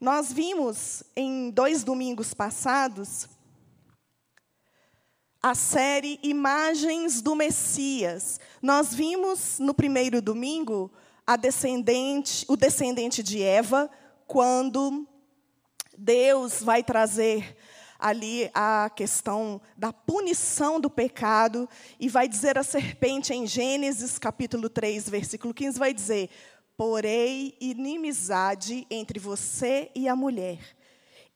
Nós 0.00 0.32
vimos 0.32 1.02
em 1.14 1.50
dois 1.50 1.84
domingos 1.84 2.32
passados 2.32 3.28
a 5.42 5.54
série 5.54 6.18
Imagens 6.22 7.20
do 7.20 7.34
Messias. 7.36 8.40
Nós 8.62 8.94
vimos 8.94 9.58
no 9.58 9.74
primeiro 9.74 10.22
domingo 10.22 10.90
descendente, 11.36 12.46
o 12.48 12.56
descendente 12.56 13.22
de 13.22 13.42
Eva, 13.42 13.90
quando 14.26 15.06
Deus 15.96 16.62
vai 16.62 16.82
trazer 16.82 17.54
ali 17.98 18.50
a 18.54 18.90
questão 18.96 19.60
da 19.76 19.92
punição 19.92 20.80
do 20.80 20.88
pecado 20.88 21.68
e 22.00 22.08
vai 22.08 22.26
dizer 22.26 22.56
a 22.56 22.62
serpente 22.62 23.34
em 23.34 23.46
Gênesis 23.46 24.18
capítulo 24.18 24.70
3, 24.70 25.10
versículo 25.10 25.52
15, 25.52 25.78
vai 25.78 25.92
dizer: 25.92 26.30
"Porei 26.80 27.54
inimizade 27.60 28.86
entre 28.90 29.18
você 29.18 29.90
e 29.94 30.08
a 30.08 30.16
mulher, 30.16 30.58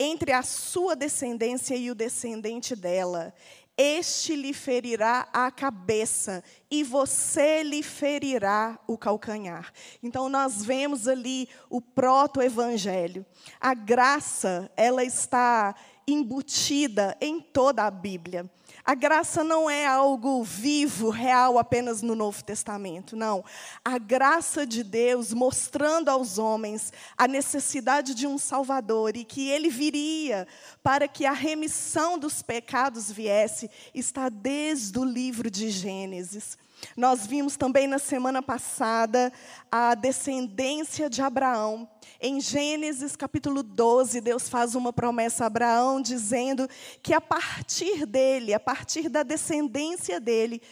entre 0.00 0.32
a 0.32 0.42
sua 0.42 0.96
descendência 0.96 1.76
e 1.76 1.90
o 1.90 1.94
descendente 1.94 2.74
dela. 2.74 3.34
Este 3.76 4.34
lhe 4.36 4.54
ferirá 4.54 5.28
a 5.34 5.50
cabeça 5.50 6.42
e 6.70 6.82
você 6.82 7.62
lhe 7.62 7.82
ferirá 7.82 8.80
o 8.86 8.96
calcanhar. 8.96 9.70
Então 10.02 10.30
nós 10.30 10.64
vemos 10.64 11.06
ali 11.06 11.46
o 11.68 11.78
proto-evangelho. 11.78 13.26
A 13.60 13.74
graça, 13.74 14.72
ela 14.74 15.04
está 15.04 15.74
embutida 16.06 17.18
em 17.20 17.38
toda 17.38 17.84
a 17.84 17.90
Bíblia. 17.90 18.50
A 18.86 18.94
graça 18.94 19.42
não 19.42 19.70
é 19.70 19.86
algo 19.86 20.44
vivo, 20.44 21.08
real 21.08 21.58
apenas 21.58 22.02
no 22.02 22.14
Novo 22.14 22.44
Testamento, 22.44 23.16
não. 23.16 23.42
A 23.82 23.96
graça 23.96 24.66
de 24.66 24.84
Deus 24.84 25.32
mostrando 25.32 26.10
aos 26.10 26.36
homens 26.36 26.92
a 27.16 27.26
necessidade 27.26 28.14
de 28.14 28.26
um 28.26 28.36
Salvador 28.36 29.16
e 29.16 29.24
que 29.24 29.48
ele 29.48 29.70
viria 29.70 30.46
para 30.82 31.08
que 31.08 31.24
a 31.24 31.32
remissão 31.32 32.18
dos 32.18 32.42
pecados 32.42 33.10
viesse, 33.10 33.70
está 33.94 34.28
desde 34.28 34.98
o 34.98 35.04
livro 35.04 35.50
de 35.50 35.70
Gênesis. 35.70 36.58
Nós 36.96 37.26
vimos 37.26 37.56
também 37.56 37.86
na 37.86 37.98
semana 37.98 38.42
passada 38.42 39.32
a 39.70 39.94
descendência 39.94 41.08
de 41.10 41.22
Abraão. 41.22 41.88
Em 42.20 42.40
Gênesis 42.40 43.16
capítulo 43.16 43.62
12, 43.62 44.20
Deus 44.20 44.48
faz 44.48 44.74
uma 44.74 44.92
promessa 44.92 45.44
a 45.44 45.46
Abraão, 45.46 46.00
dizendo 46.00 46.68
que 47.02 47.12
a 47.12 47.20
partir 47.20 48.06
dele, 48.06 48.54
a 48.54 48.60
partir 48.60 49.08
da 49.08 49.22
descendência 49.22 50.20
dele, 50.20 50.62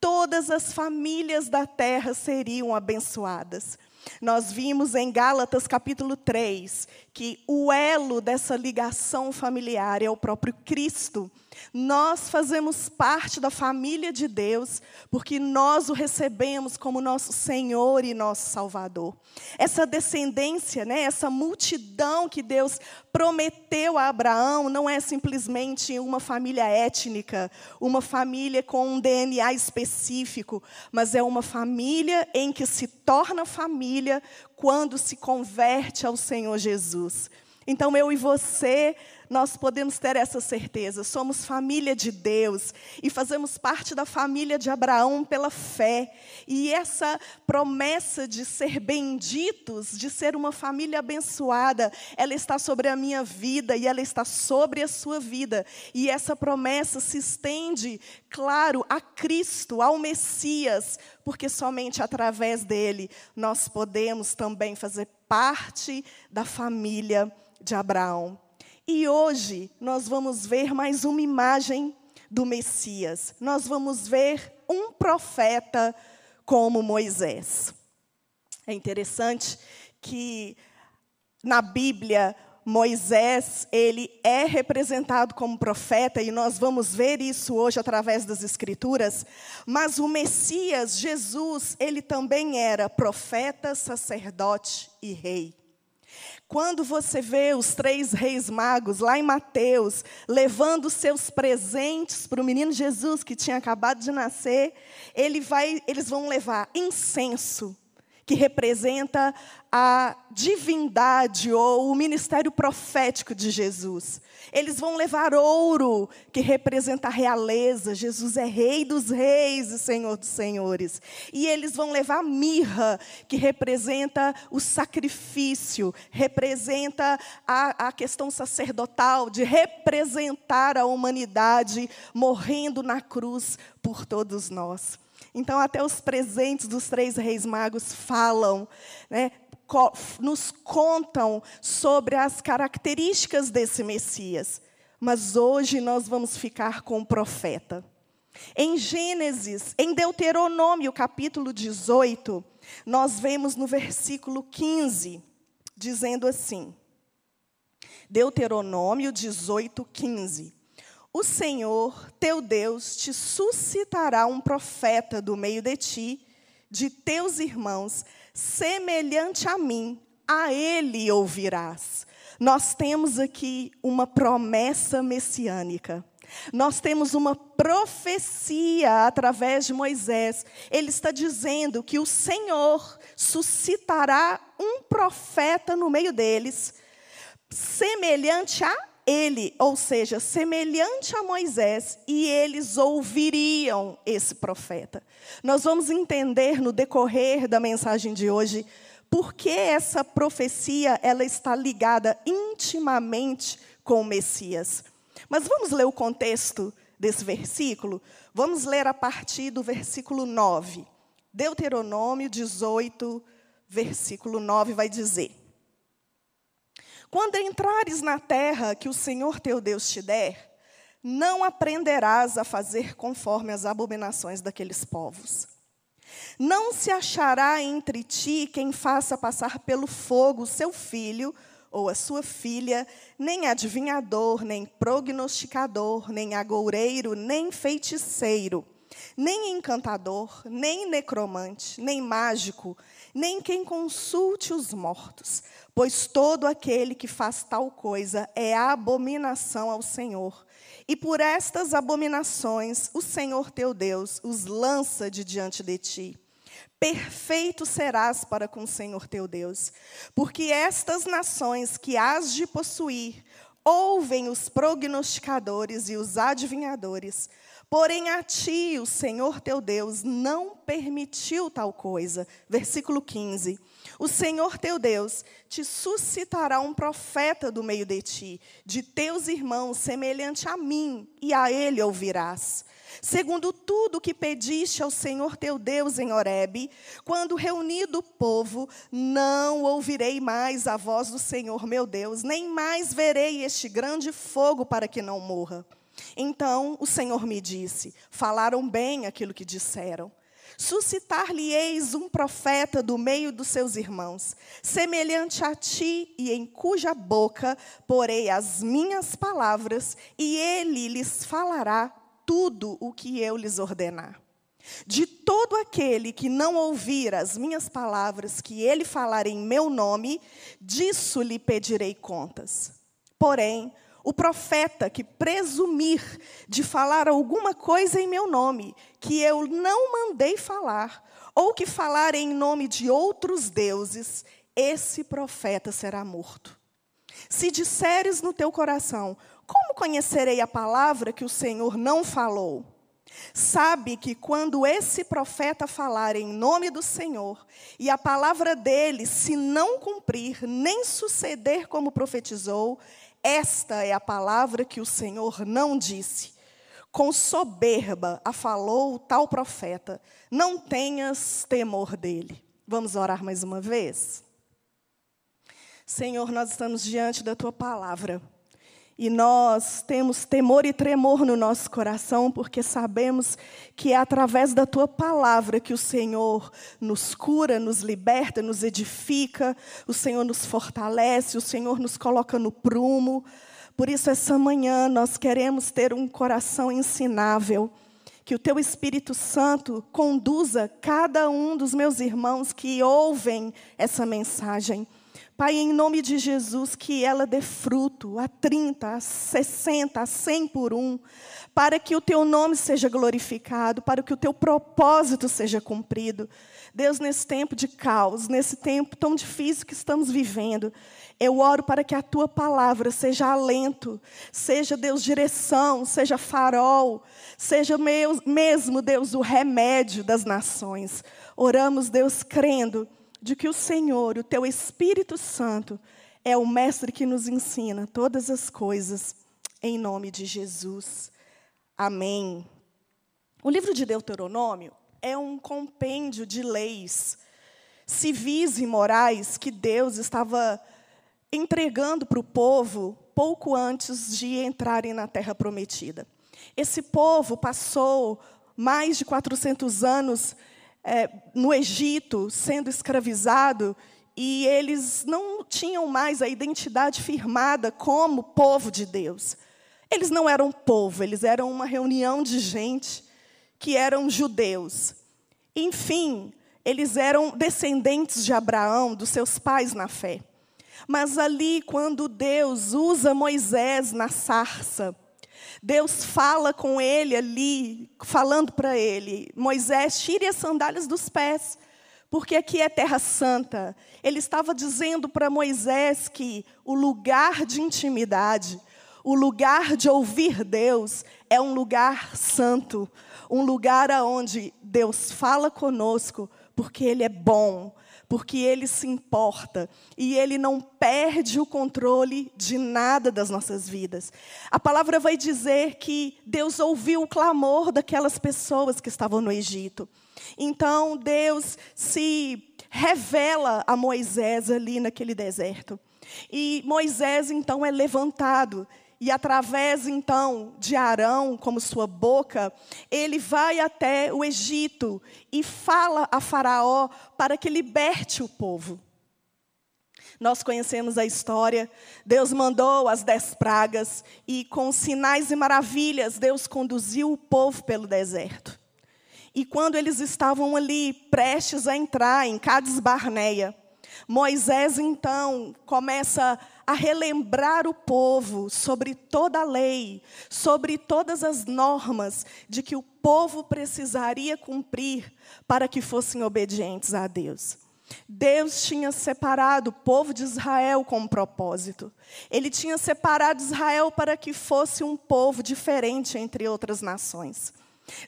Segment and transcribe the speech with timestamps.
[0.00, 3.78] todas as famílias da terra seriam abençoadas.
[4.20, 10.54] Nós vimos em Gálatas capítulo 3 que o elo dessa ligação familiar é o próprio
[10.64, 11.30] Cristo.
[11.72, 18.14] Nós fazemos parte da família de Deus porque nós o recebemos como nosso Senhor e
[18.14, 19.16] nosso Salvador.
[19.58, 22.78] Essa descendência, né, essa multidão que Deus
[23.12, 27.50] prometeu a Abraão não é simplesmente uma família étnica,
[27.80, 34.22] uma família com um DNA específico, mas é uma família em que se torna família
[34.56, 37.30] quando se converte ao Senhor Jesus.
[37.66, 38.96] Então eu e você
[39.32, 41.02] nós podemos ter essa certeza.
[41.02, 46.12] Somos família de Deus e fazemos parte da família de Abraão pela fé.
[46.46, 52.94] E essa promessa de ser benditos, de ser uma família abençoada, ela está sobre a
[52.94, 55.64] minha vida e ela está sobre a sua vida.
[55.94, 57.98] E essa promessa se estende,
[58.28, 66.44] claro, a Cristo, ao Messias, porque somente através dele nós podemos também fazer parte da
[66.44, 67.32] família
[67.62, 68.41] de Abraão.
[68.86, 71.96] E hoje nós vamos ver mais uma imagem
[72.30, 73.34] do Messias.
[73.40, 75.94] Nós vamos ver um profeta
[76.44, 77.72] como Moisés.
[78.66, 79.58] É interessante
[80.00, 80.56] que
[81.44, 82.34] na Bíblia
[82.64, 89.26] Moisés, ele é representado como profeta e nós vamos ver isso hoje através das escrituras,
[89.66, 95.61] mas o Messias, Jesus, ele também era profeta, sacerdote e rei.
[96.52, 102.44] Quando você vê os três reis magos lá em Mateus, levando seus presentes para o
[102.44, 104.74] menino Jesus que tinha acabado de nascer,
[105.14, 107.74] ele vai, eles vão levar incenso,
[108.32, 109.34] que representa
[109.70, 114.22] a divindade ou o ministério profético de Jesus.
[114.50, 117.94] Eles vão levar ouro, que representa a realeza.
[117.94, 121.02] Jesus é Rei dos Reis e Senhor dos Senhores.
[121.30, 122.98] E eles vão levar mirra,
[123.28, 133.02] que representa o sacrifício, representa a, a questão sacerdotal de representar a humanidade morrendo na
[133.02, 135.01] cruz por todos nós.
[135.34, 138.68] Então, até os presentes dos três reis magos falam,
[139.08, 139.30] né,
[140.20, 144.60] nos contam sobre as características desse Messias.
[145.00, 147.84] Mas hoje nós vamos ficar com o profeta.
[148.56, 152.44] Em Gênesis, em Deuteronômio, capítulo 18,
[152.86, 155.22] nós vemos no versículo 15,
[155.76, 156.74] dizendo assim:
[158.08, 160.54] Deuteronômio 18, 15.
[161.12, 166.26] O Senhor, teu Deus, te suscitará um profeta do meio de ti,
[166.70, 168.02] de teus irmãos,
[168.32, 172.06] semelhante a mim, a ele ouvirás.
[172.40, 176.02] Nós temos aqui uma promessa messiânica.
[176.50, 180.46] Nós temos uma profecia através de Moisés.
[180.70, 186.72] Ele está dizendo que o Senhor suscitará um profeta no meio deles,
[187.50, 195.02] semelhante a ele, ou seja, semelhante a Moisés, e eles ouviriam esse profeta.
[195.42, 198.64] Nós vamos entender no decorrer da mensagem de hoje
[199.10, 204.84] por que essa profecia ela está ligada intimamente com o Messias.
[205.28, 208.00] Mas vamos ler o contexto desse versículo?
[208.32, 210.86] Vamos ler a partir do versículo 9.
[211.32, 213.22] Deuteronômio 18,
[213.68, 215.41] versículo 9 vai dizer:
[217.12, 220.50] Quando entrares na terra que o Senhor teu Deus te der,
[221.02, 225.46] não aprenderás a fazer conforme as abominações daqueles povos.
[226.38, 231.34] Não se achará entre ti quem faça passar pelo fogo seu filho
[231.70, 232.86] ou a sua filha,
[233.18, 238.66] nem adivinhador, nem prognosticador, nem agoureiro, nem feiticeiro,
[239.16, 242.76] nem encantador, nem necromante, nem mágico,
[243.14, 245.42] nem quem consulte os mortos,
[245.74, 250.46] pois todo aquele que faz tal coisa é abominação ao Senhor.
[250.88, 256.18] E por estas abominações o Senhor teu Deus os lança de diante de ti.
[256.78, 259.72] Perfeito serás para com o Senhor teu Deus,
[260.14, 263.24] porque estas nações que has de possuir
[263.64, 267.30] ouvem os prognosticadores e os adivinhadores,
[267.72, 272.28] Porém, a ti, o Senhor teu Deus, não permitiu tal coisa.
[272.46, 273.58] Versículo 15.
[273.98, 279.78] O Senhor teu Deus te suscitará um profeta do meio de ti, de teus irmãos,
[279.78, 282.62] semelhante a mim, e a ele ouvirás.
[283.00, 286.70] Segundo tudo que pediste ao Senhor teu Deus em Horebe,
[287.06, 292.92] quando reunido o povo, não ouvirei mais a voz do Senhor meu Deus, nem mais
[292.92, 295.64] verei este grande fogo para que não morra.
[296.16, 300.10] Então o Senhor me disse: Falaram bem aquilo que disseram.
[300.58, 307.56] Suscitar-lhe-eis um profeta do meio dos seus irmãos, semelhante a ti, e em cuja boca
[307.86, 311.88] porei as minhas palavras, e ele lhes falará
[312.26, 314.20] tudo o que eu lhes ordenar.
[314.86, 320.20] De todo aquele que não ouvir as minhas palavras que ele falar em meu nome,
[320.60, 322.72] disso lhe pedirei contas.
[323.18, 323.72] Porém,
[324.04, 326.02] o profeta que presumir
[326.48, 331.04] de falar alguma coisa em meu nome, que eu não mandei falar,
[331.34, 336.58] ou que falar em nome de outros deuses, esse profeta será morto.
[337.28, 339.16] Se disseres no teu coração,
[339.46, 342.64] como conhecerei a palavra que o Senhor não falou?
[343.34, 347.46] Sabe que quando esse profeta falar em nome do Senhor,
[347.78, 352.78] e a palavra dele se não cumprir, nem suceder como profetizou,
[353.22, 356.32] esta é a palavra que o Senhor não disse.
[356.90, 360.00] Com soberba a falou tal profeta.
[360.30, 362.42] Não tenhas temor dele.
[362.66, 364.24] Vamos orar mais uma vez?
[365.86, 368.20] Senhor, nós estamos diante da tua palavra.
[369.02, 373.36] E nós temos temor e tremor no nosso coração, porque sabemos
[373.74, 379.56] que é através da tua palavra que o Senhor nos cura, nos liberta, nos edifica,
[379.88, 383.24] o Senhor nos fortalece, o Senhor nos coloca no prumo.
[383.76, 387.72] Por isso, essa manhã, nós queremos ter um coração ensinável.
[388.24, 394.86] Que o teu Espírito Santo conduza cada um dos meus irmãos que ouvem essa mensagem
[395.36, 400.48] Pai, em nome de Jesus, que ela dê fruto a 30, a 60, a 100
[400.48, 400.98] por um,
[401.54, 406.28] para que o teu nome seja glorificado, para que o teu propósito seja cumprido.
[406.74, 410.72] Deus, nesse tempo de caos, nesse tempo tão difícil que estamos vivendo,
[411.18, 417.02] eu oro para que a tua palavra seja alento, seja, Deus, direção, seja farol,
[417.36, 421.02] seja mesmo, Deus, o remédio das nações.
[421.36, 422.88] Oramos, Deus, crendo
[423.22, 425.78] de que o Senhor, o teu Espírito Santo,
[426.24, 429.14] é o mestre que nos ensina todas as coisas,
[429.62, 431.12] em nome de Jesus.
[431.78, 432.44] Amém.
[433.42, 437.18] O livro de Deuteronômio é um compêndio de leis
[437.86, 440.60] civis e morais que Deus estava
[441.32, 446.06] entregando para o povo pouco antes de entrarem na terra prometida.
[446.56, 448.20] Esse povo passou
[448.56, 450.36] mais de 400 anos
[450.84, 453.76] é, no Egito, sendo escravizado,
[454.16, 459.36] e eles não tinham mais a identidade firmada como povo de Deus.
[459.90, 463.04] Eles não eram povo, eles eram uma reunião de gente
[463.58, 464.94] que eram judeus.
[465.54, 466.32] Enfim,
[466.64, 470.20] eles eram descendentes de Abraão, dos seus pais na fé.
[470.88, 474.94] Mas ali, quando Deus usa Moisés na sarça,
[475.62, 481.58] Deus fala com ele ali, falando para ele: Moisés, tire as sandálias dos pés,
[482.10, 483.76] porque aqui é terra santa.
[484.02, 488.60] Ele estava dizendo para Moisés que o lugar de intimidade,
[489.04, 492.90] o lugar de ouvir Deus, é um lugar santo,
[493.30, 497.74] um lugar onde Deus fala conosco, porque Ele é bom,
[498.12, 504.12] porque Ele se importa e Ele não perde o controle de nada das nossas vidas.
[504.50, 509.88] A palavra vai dizer que Deus ouviu o clamor daquelas pessoas que estavam no Egito.
[510.36, 515.80] Então Deus se revela a Moisés ali naquele deserto.
[516.30, 518.68] E Moisés então é levantado
[519.02, 522.52] e através então de Arão como sua boca,
[522.88, 528.78] ele vai até o Egito e fala a Faraó para que liberte o povo.
[530.20, 531.68] Nós conhecemos a história.
[532.06, 537.88] Deus mandou as dez pragas e, com sinais e maravilhas, Deus conduziu o povo pelo
[537.88, 538.56] deserto.
[539.34, 543.52] E quando eles estavam ali, prestes a entrar em Cades Barneia,
[544.06, 546.38] Moisés então começa a
[546.72, 553.42] relembrar o povo sobre toda a lei, sobre todas as normas de que o povo
[553.42, 555.12] precisaria cumprir
[555.46, 557.58] para que fossem obedientes a Deus.
[558.08, 561.92] Deus tinha separado o povo de Israel com um propósito.
[562.30, 567.52] Ele tinha separado Israel para que fosse um povo diferente entre outras nações.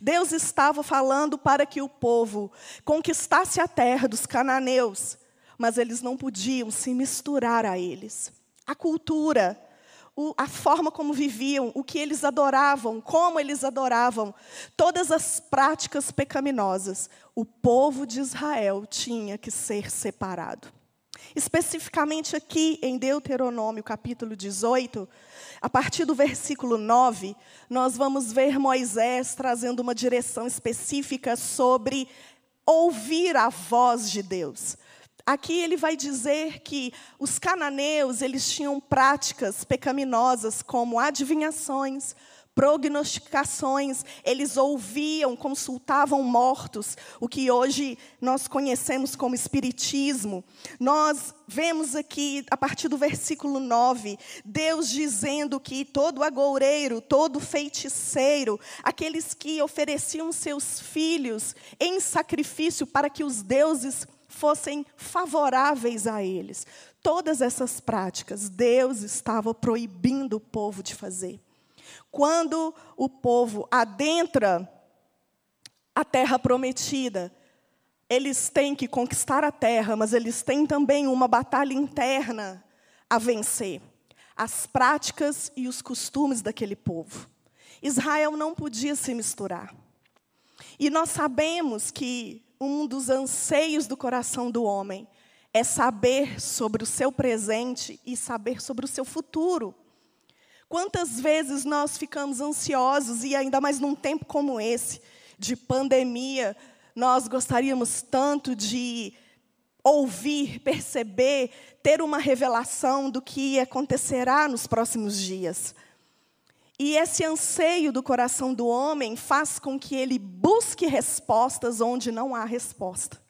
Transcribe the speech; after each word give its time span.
Deus 0.00 0.32
estava 0.32 0.82
falando 0.82 1.36
para 1.36 1.66
que 1.66 1.82
o 1.82 1.88
povo 1.88 2.50
conquistasse 2.84 3.60
a 3.60 3.66
terra 3.66 4.06
dos 4.06 4.24
cananeus, 4.24 5.18
mas 5.58 5.76
eles 5.76 6.00
não 6.00 6.16
podiam 6.16 6.70
se 6.70 6.94
misturar 6.94 7.66
a 7.66 7.78
eles 7.78 8.32
a 8.66 8.74
cultura, 8.74 9.60
a 10.36 10.46
forma 10.46 10.90
como 10.90 11.12
viviam, 11.12 11.72
o 11.74 11.82
que 11.82 11.98
eles 11.98 12.24
adoravam, 12.24 13.00
como 13.00 13.40
eles 13.40 13.64
adoravam, 13.64 14.32
todas 14.76 15.10
as 15.10 15.40
práticas 15.40 16.12
pecaminosas, 16.12 17.10
o 17.34 17.44
povo 17.44 18.06
de 18.06 18.20
Israel 18.20 18.86
tinha 18.86 19.36
que 19.36 19.50
ser 19.50 19.90
separado. 19.90 20.72
Especificamente 21.34 22.36
aqui 22.36 22.78
em 22.80 22.96
Deuteronômio, 22.96 23.82
capítulo 23.82 24.36
18, 24.36 25.08
a 25.60 25.68
partir 25.68 26.04
do 26.04 26.14
versículo 26.14 26.78
9, 26.78 27.34
nós 27.68 27.96
vamos 27.96 28.32
ver 28.32 28.58
Moisés 28.58 29.34
trazendo 29.34 29.80
uma 29.80 29.94
direção 29.94 30.46
específica 30.46 31.34
sobre 31.36 32.08
ouvir 32.64 33.36
a 33.36 33.48
voz 33.48 34.10
de 34.10 34.22
Deus. 34.22 34.76
Aqui 35.26 35.58
ele 35.60 35.76
vai 35.76 35.96
dizer 35.96 36.60
que 36.60 36.92
os 37.18 37.38
cananeus, 37.38 38.20
eles 38.20 38.50
tinham 38.50 38.78
práticas 38.78 39.64
pecaminosas 39.64 40.60
como 40.60 40.98
adivinhações, 40.98 42.14
prognosticações, 42.54 44.04
eles 44.22 44.56
ouviam, 44.56 45.34
consultavam 45.34 46.22
mortos, 46.22 46.96
o 47.18 47.28
que 47.28 47.50
hoje 47.50 47.98
nós 48.20 48.46
conhecemos 48.46 49.16
como 49.16 49.34
espiritismo. 49.34 50.44
Nós 50.78 51.34
vemos 51.48 51.96
aqui, 51.96 52.44
a 52.50 52.56
partir 52.56 52.88
do 52.88 52.96
versículo 52.96 53.58
9, 53.58 54.16
Deus 54.44 54.88
dizendo 54.88 55.58
que 55.58 55.84
todo 55.84 56.22
agoureiro, 56.22 57.00
todo 57.00 57.40
feiticeiro, 57.40 58.60
aqueles 58.82 59.34
que 59.34 59.60
ofereciam 59.60 60.30
seus 60.30 60.78
filhos 60.78 61.56
em 61.80 61.98
sacrifício 61.98 62.86
para 62.86 63.10
que 63.10 63.24
os 63.24 63.42
deuses 63.42 64.06
fossem 64.34 64.84
favoráveis 64.96 66.06
a 66.06 66.22
eles. 66.22 66.66
Todas 67.02 67.40
essas 67.40 67.80
práticas 67.80 68.48
Deus 68.48 69.00
estava 69.02 69.54
proibindo 69.54 70.36
o 70.36 70.40
povo 70.40 70.82
de 70.82 70.94
fazer. 70.94 71.40
Quando 72.10 72.74
o 72.96 73.08
povo 73.08 73.68
adentra 73.70 74.70
a 75.94 76.04
terra 76.04 76.38
prometida, 76.38 77.32
eles 78.08 78.48
têm 78.48 78.74
que 78.74 78.88
conquistar 78.88 79.44
a 79.44 79.52
terra, 79.52 79.96
mas 79.96 80.12
eles 80.12 80.42
têm 80.42 80.66
também 80.66 81.06
uma 81.06 81.28
batalha 81.28 81.72
interna 81.72 82.62
a 83.08 83.18
vencer. 83.18 83.80
As 84.36 84.66
práticas 84.66 85.50
e 85.56 85.68
os 85.68 85.80
costumes 85.80 86.42
daquele 86.42 86.74
povo. 86.74 87.30
Israel 87.80 88.36
não 88.36 88.54
podia 88.54 88.96
se 88.96 89.14
misturar. 89.14 89.74
E 90.78 90.90
nós 90.90 91.10
sabemos 91.10 91.90
que 91.90 92.43
um 92.60 92.86
dos 92.86 93.10
anseios 93.10 93.86
do 93.86 93.96
coração 93.96 94.50
do 94.50 94.64
homem 94.64 95.06
é 95.52 95.62
saber 95.62 96.40
sobre 96.40 96.82
o 96.82 96.86
seu 96.86 97.12
presente 97.12 98.00
e 98.04 98.16
saber 98.16 98.60
sobre 98.60 98.84
o 98.84 98.88
seu 98.88 99.04
futuro. 99.04 99.74
Quantas 100.68 101.20
vezes 101.20 101.64
nós 101.64 101.96
ficamos 101.96 102.40
ansiosos, 102.40 103.22
e 103.22 103.36
ainda 103.36 103.60
mais 103.60 103.78
num 103.78 103.94
tempo 103.94 104.24
como 104.24 104.60
esse, 104.60 105.00
de 105.38 105.54
pandemia, 105.54 106.56
nós 106.94 107.28
gostaríamos 107.28 108.02
tanto 108.02 108.56
de 108.56 109.12
ouvir, 109.82 110.60
perceber, 110.60 111.50
ter 111.82 112.00
uma 112.00 112.18
revelação 112.18 113.10
do 113.10 113.20
que 113.20 113.60
acontecerá 113.60 114.48
nos 114.48 114.66
próximos 114.66 115.16
dias. 115.18 115.74
E 116.78 116.96
esse 116.96 117.24
anseio 117.24 117.92
do 117.92 118.02
coração 118.02 118.52
do 118.52 118.66
homem 118.66 119.16
faz 119.16 119.58
com 119.58 119.78
que 119.78 119.94
ele 119.94 120.18
busque 120.18 120.86
respostas 120.86 121.80
onde 121.80 122.10
não 122.10 122.34
há 122.34 122.44
resposta. 122.44 123.22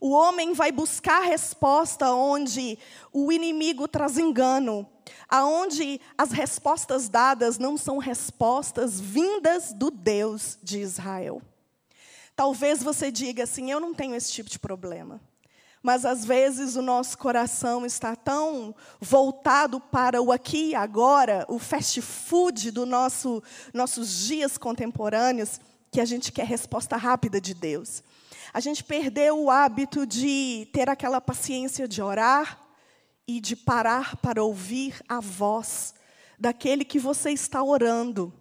O 0.00 0.10
homem 0.10 0.52
vai 0.52 0.70
buscar 0.70 1.22
resposta 1.22 2.12
onde 2.12 2.78
o 3.12 3.32
inimigo 3.32 3.88
traz 3.88 4.16
engano, 4.16 4.88
aonde 5.28 6.00
as 6.16 6.30
respostas 6.30 7.08
dadas 7.08 7.58
não 7.58 7.76
são 7.76 7.98
respostas 7.98 9.00
vindas 9.00 9.72
do 9.72 9.90
Deus 9.90 10.56
de 10.62 10.78
Israel. 10.78 11.42
Talvez 12.36 12.80
você 12.80 13.10
diga 13.10 13.42
assim: 13.42 13.72
eu 13.72 13.80
não 13.80 13.92
tenho 13.92 14.14
esse 14.14 14.30
tipo 14.30 14.48
de 14.48 14.58
problema. 14.60 15.20
Mas 15.82 16.04
às 16.04 16.24
vezes 16.24 16.76
o 16.76 16.82
nosso 16.82 17.16
coração 17.16 17.86
está 17.86 18.16
tão 18.16 18.74
voltado 19.00 19.80
para 19.80 20.20
o 20.20 20.32
aqui 20.32 20.70
e 20.70 20.74
agora, 20.74 21.44
o 21.48 21.58
fast 21.58 22.00
food 22.02 22.70
do 22.70 22.84
nosso 22.84 23.42
nossos 23.72 24.26
dias 24.26 24.58
contemporâneos, 24.58 25.60
que 25.90 26.00
a 26.00 26.04
gente 26.04 26.32
quer 26.32 26.46
resposta 26.46 26.96
rápida 26.96 27.40
de 27.40 27.54
Deus. 27.54 28.02
A 28.52 28.60
gente 28.60 28.82
perdeu 28.82 29.38
o 29.38 29.50
hábito 29.50 30.06
de 30.06 30.68
ter 30.72 30.88
aquela 30.88 31.20
paciência 31.20 31.86
de 31.86 32.02
orar 32.02 32.58
e 33.26 33.40
de 33.40 33.54
parar 33.54 34.16
para 34.16 34.42
ouvir 34.42 35.00
a 35.08 35.20
voz 35.20 35.94
daquele 36.38 36.84
que 36.84 36.98
você 36.98 37.30
está 37.30 37.62
orando. 37.62 38.32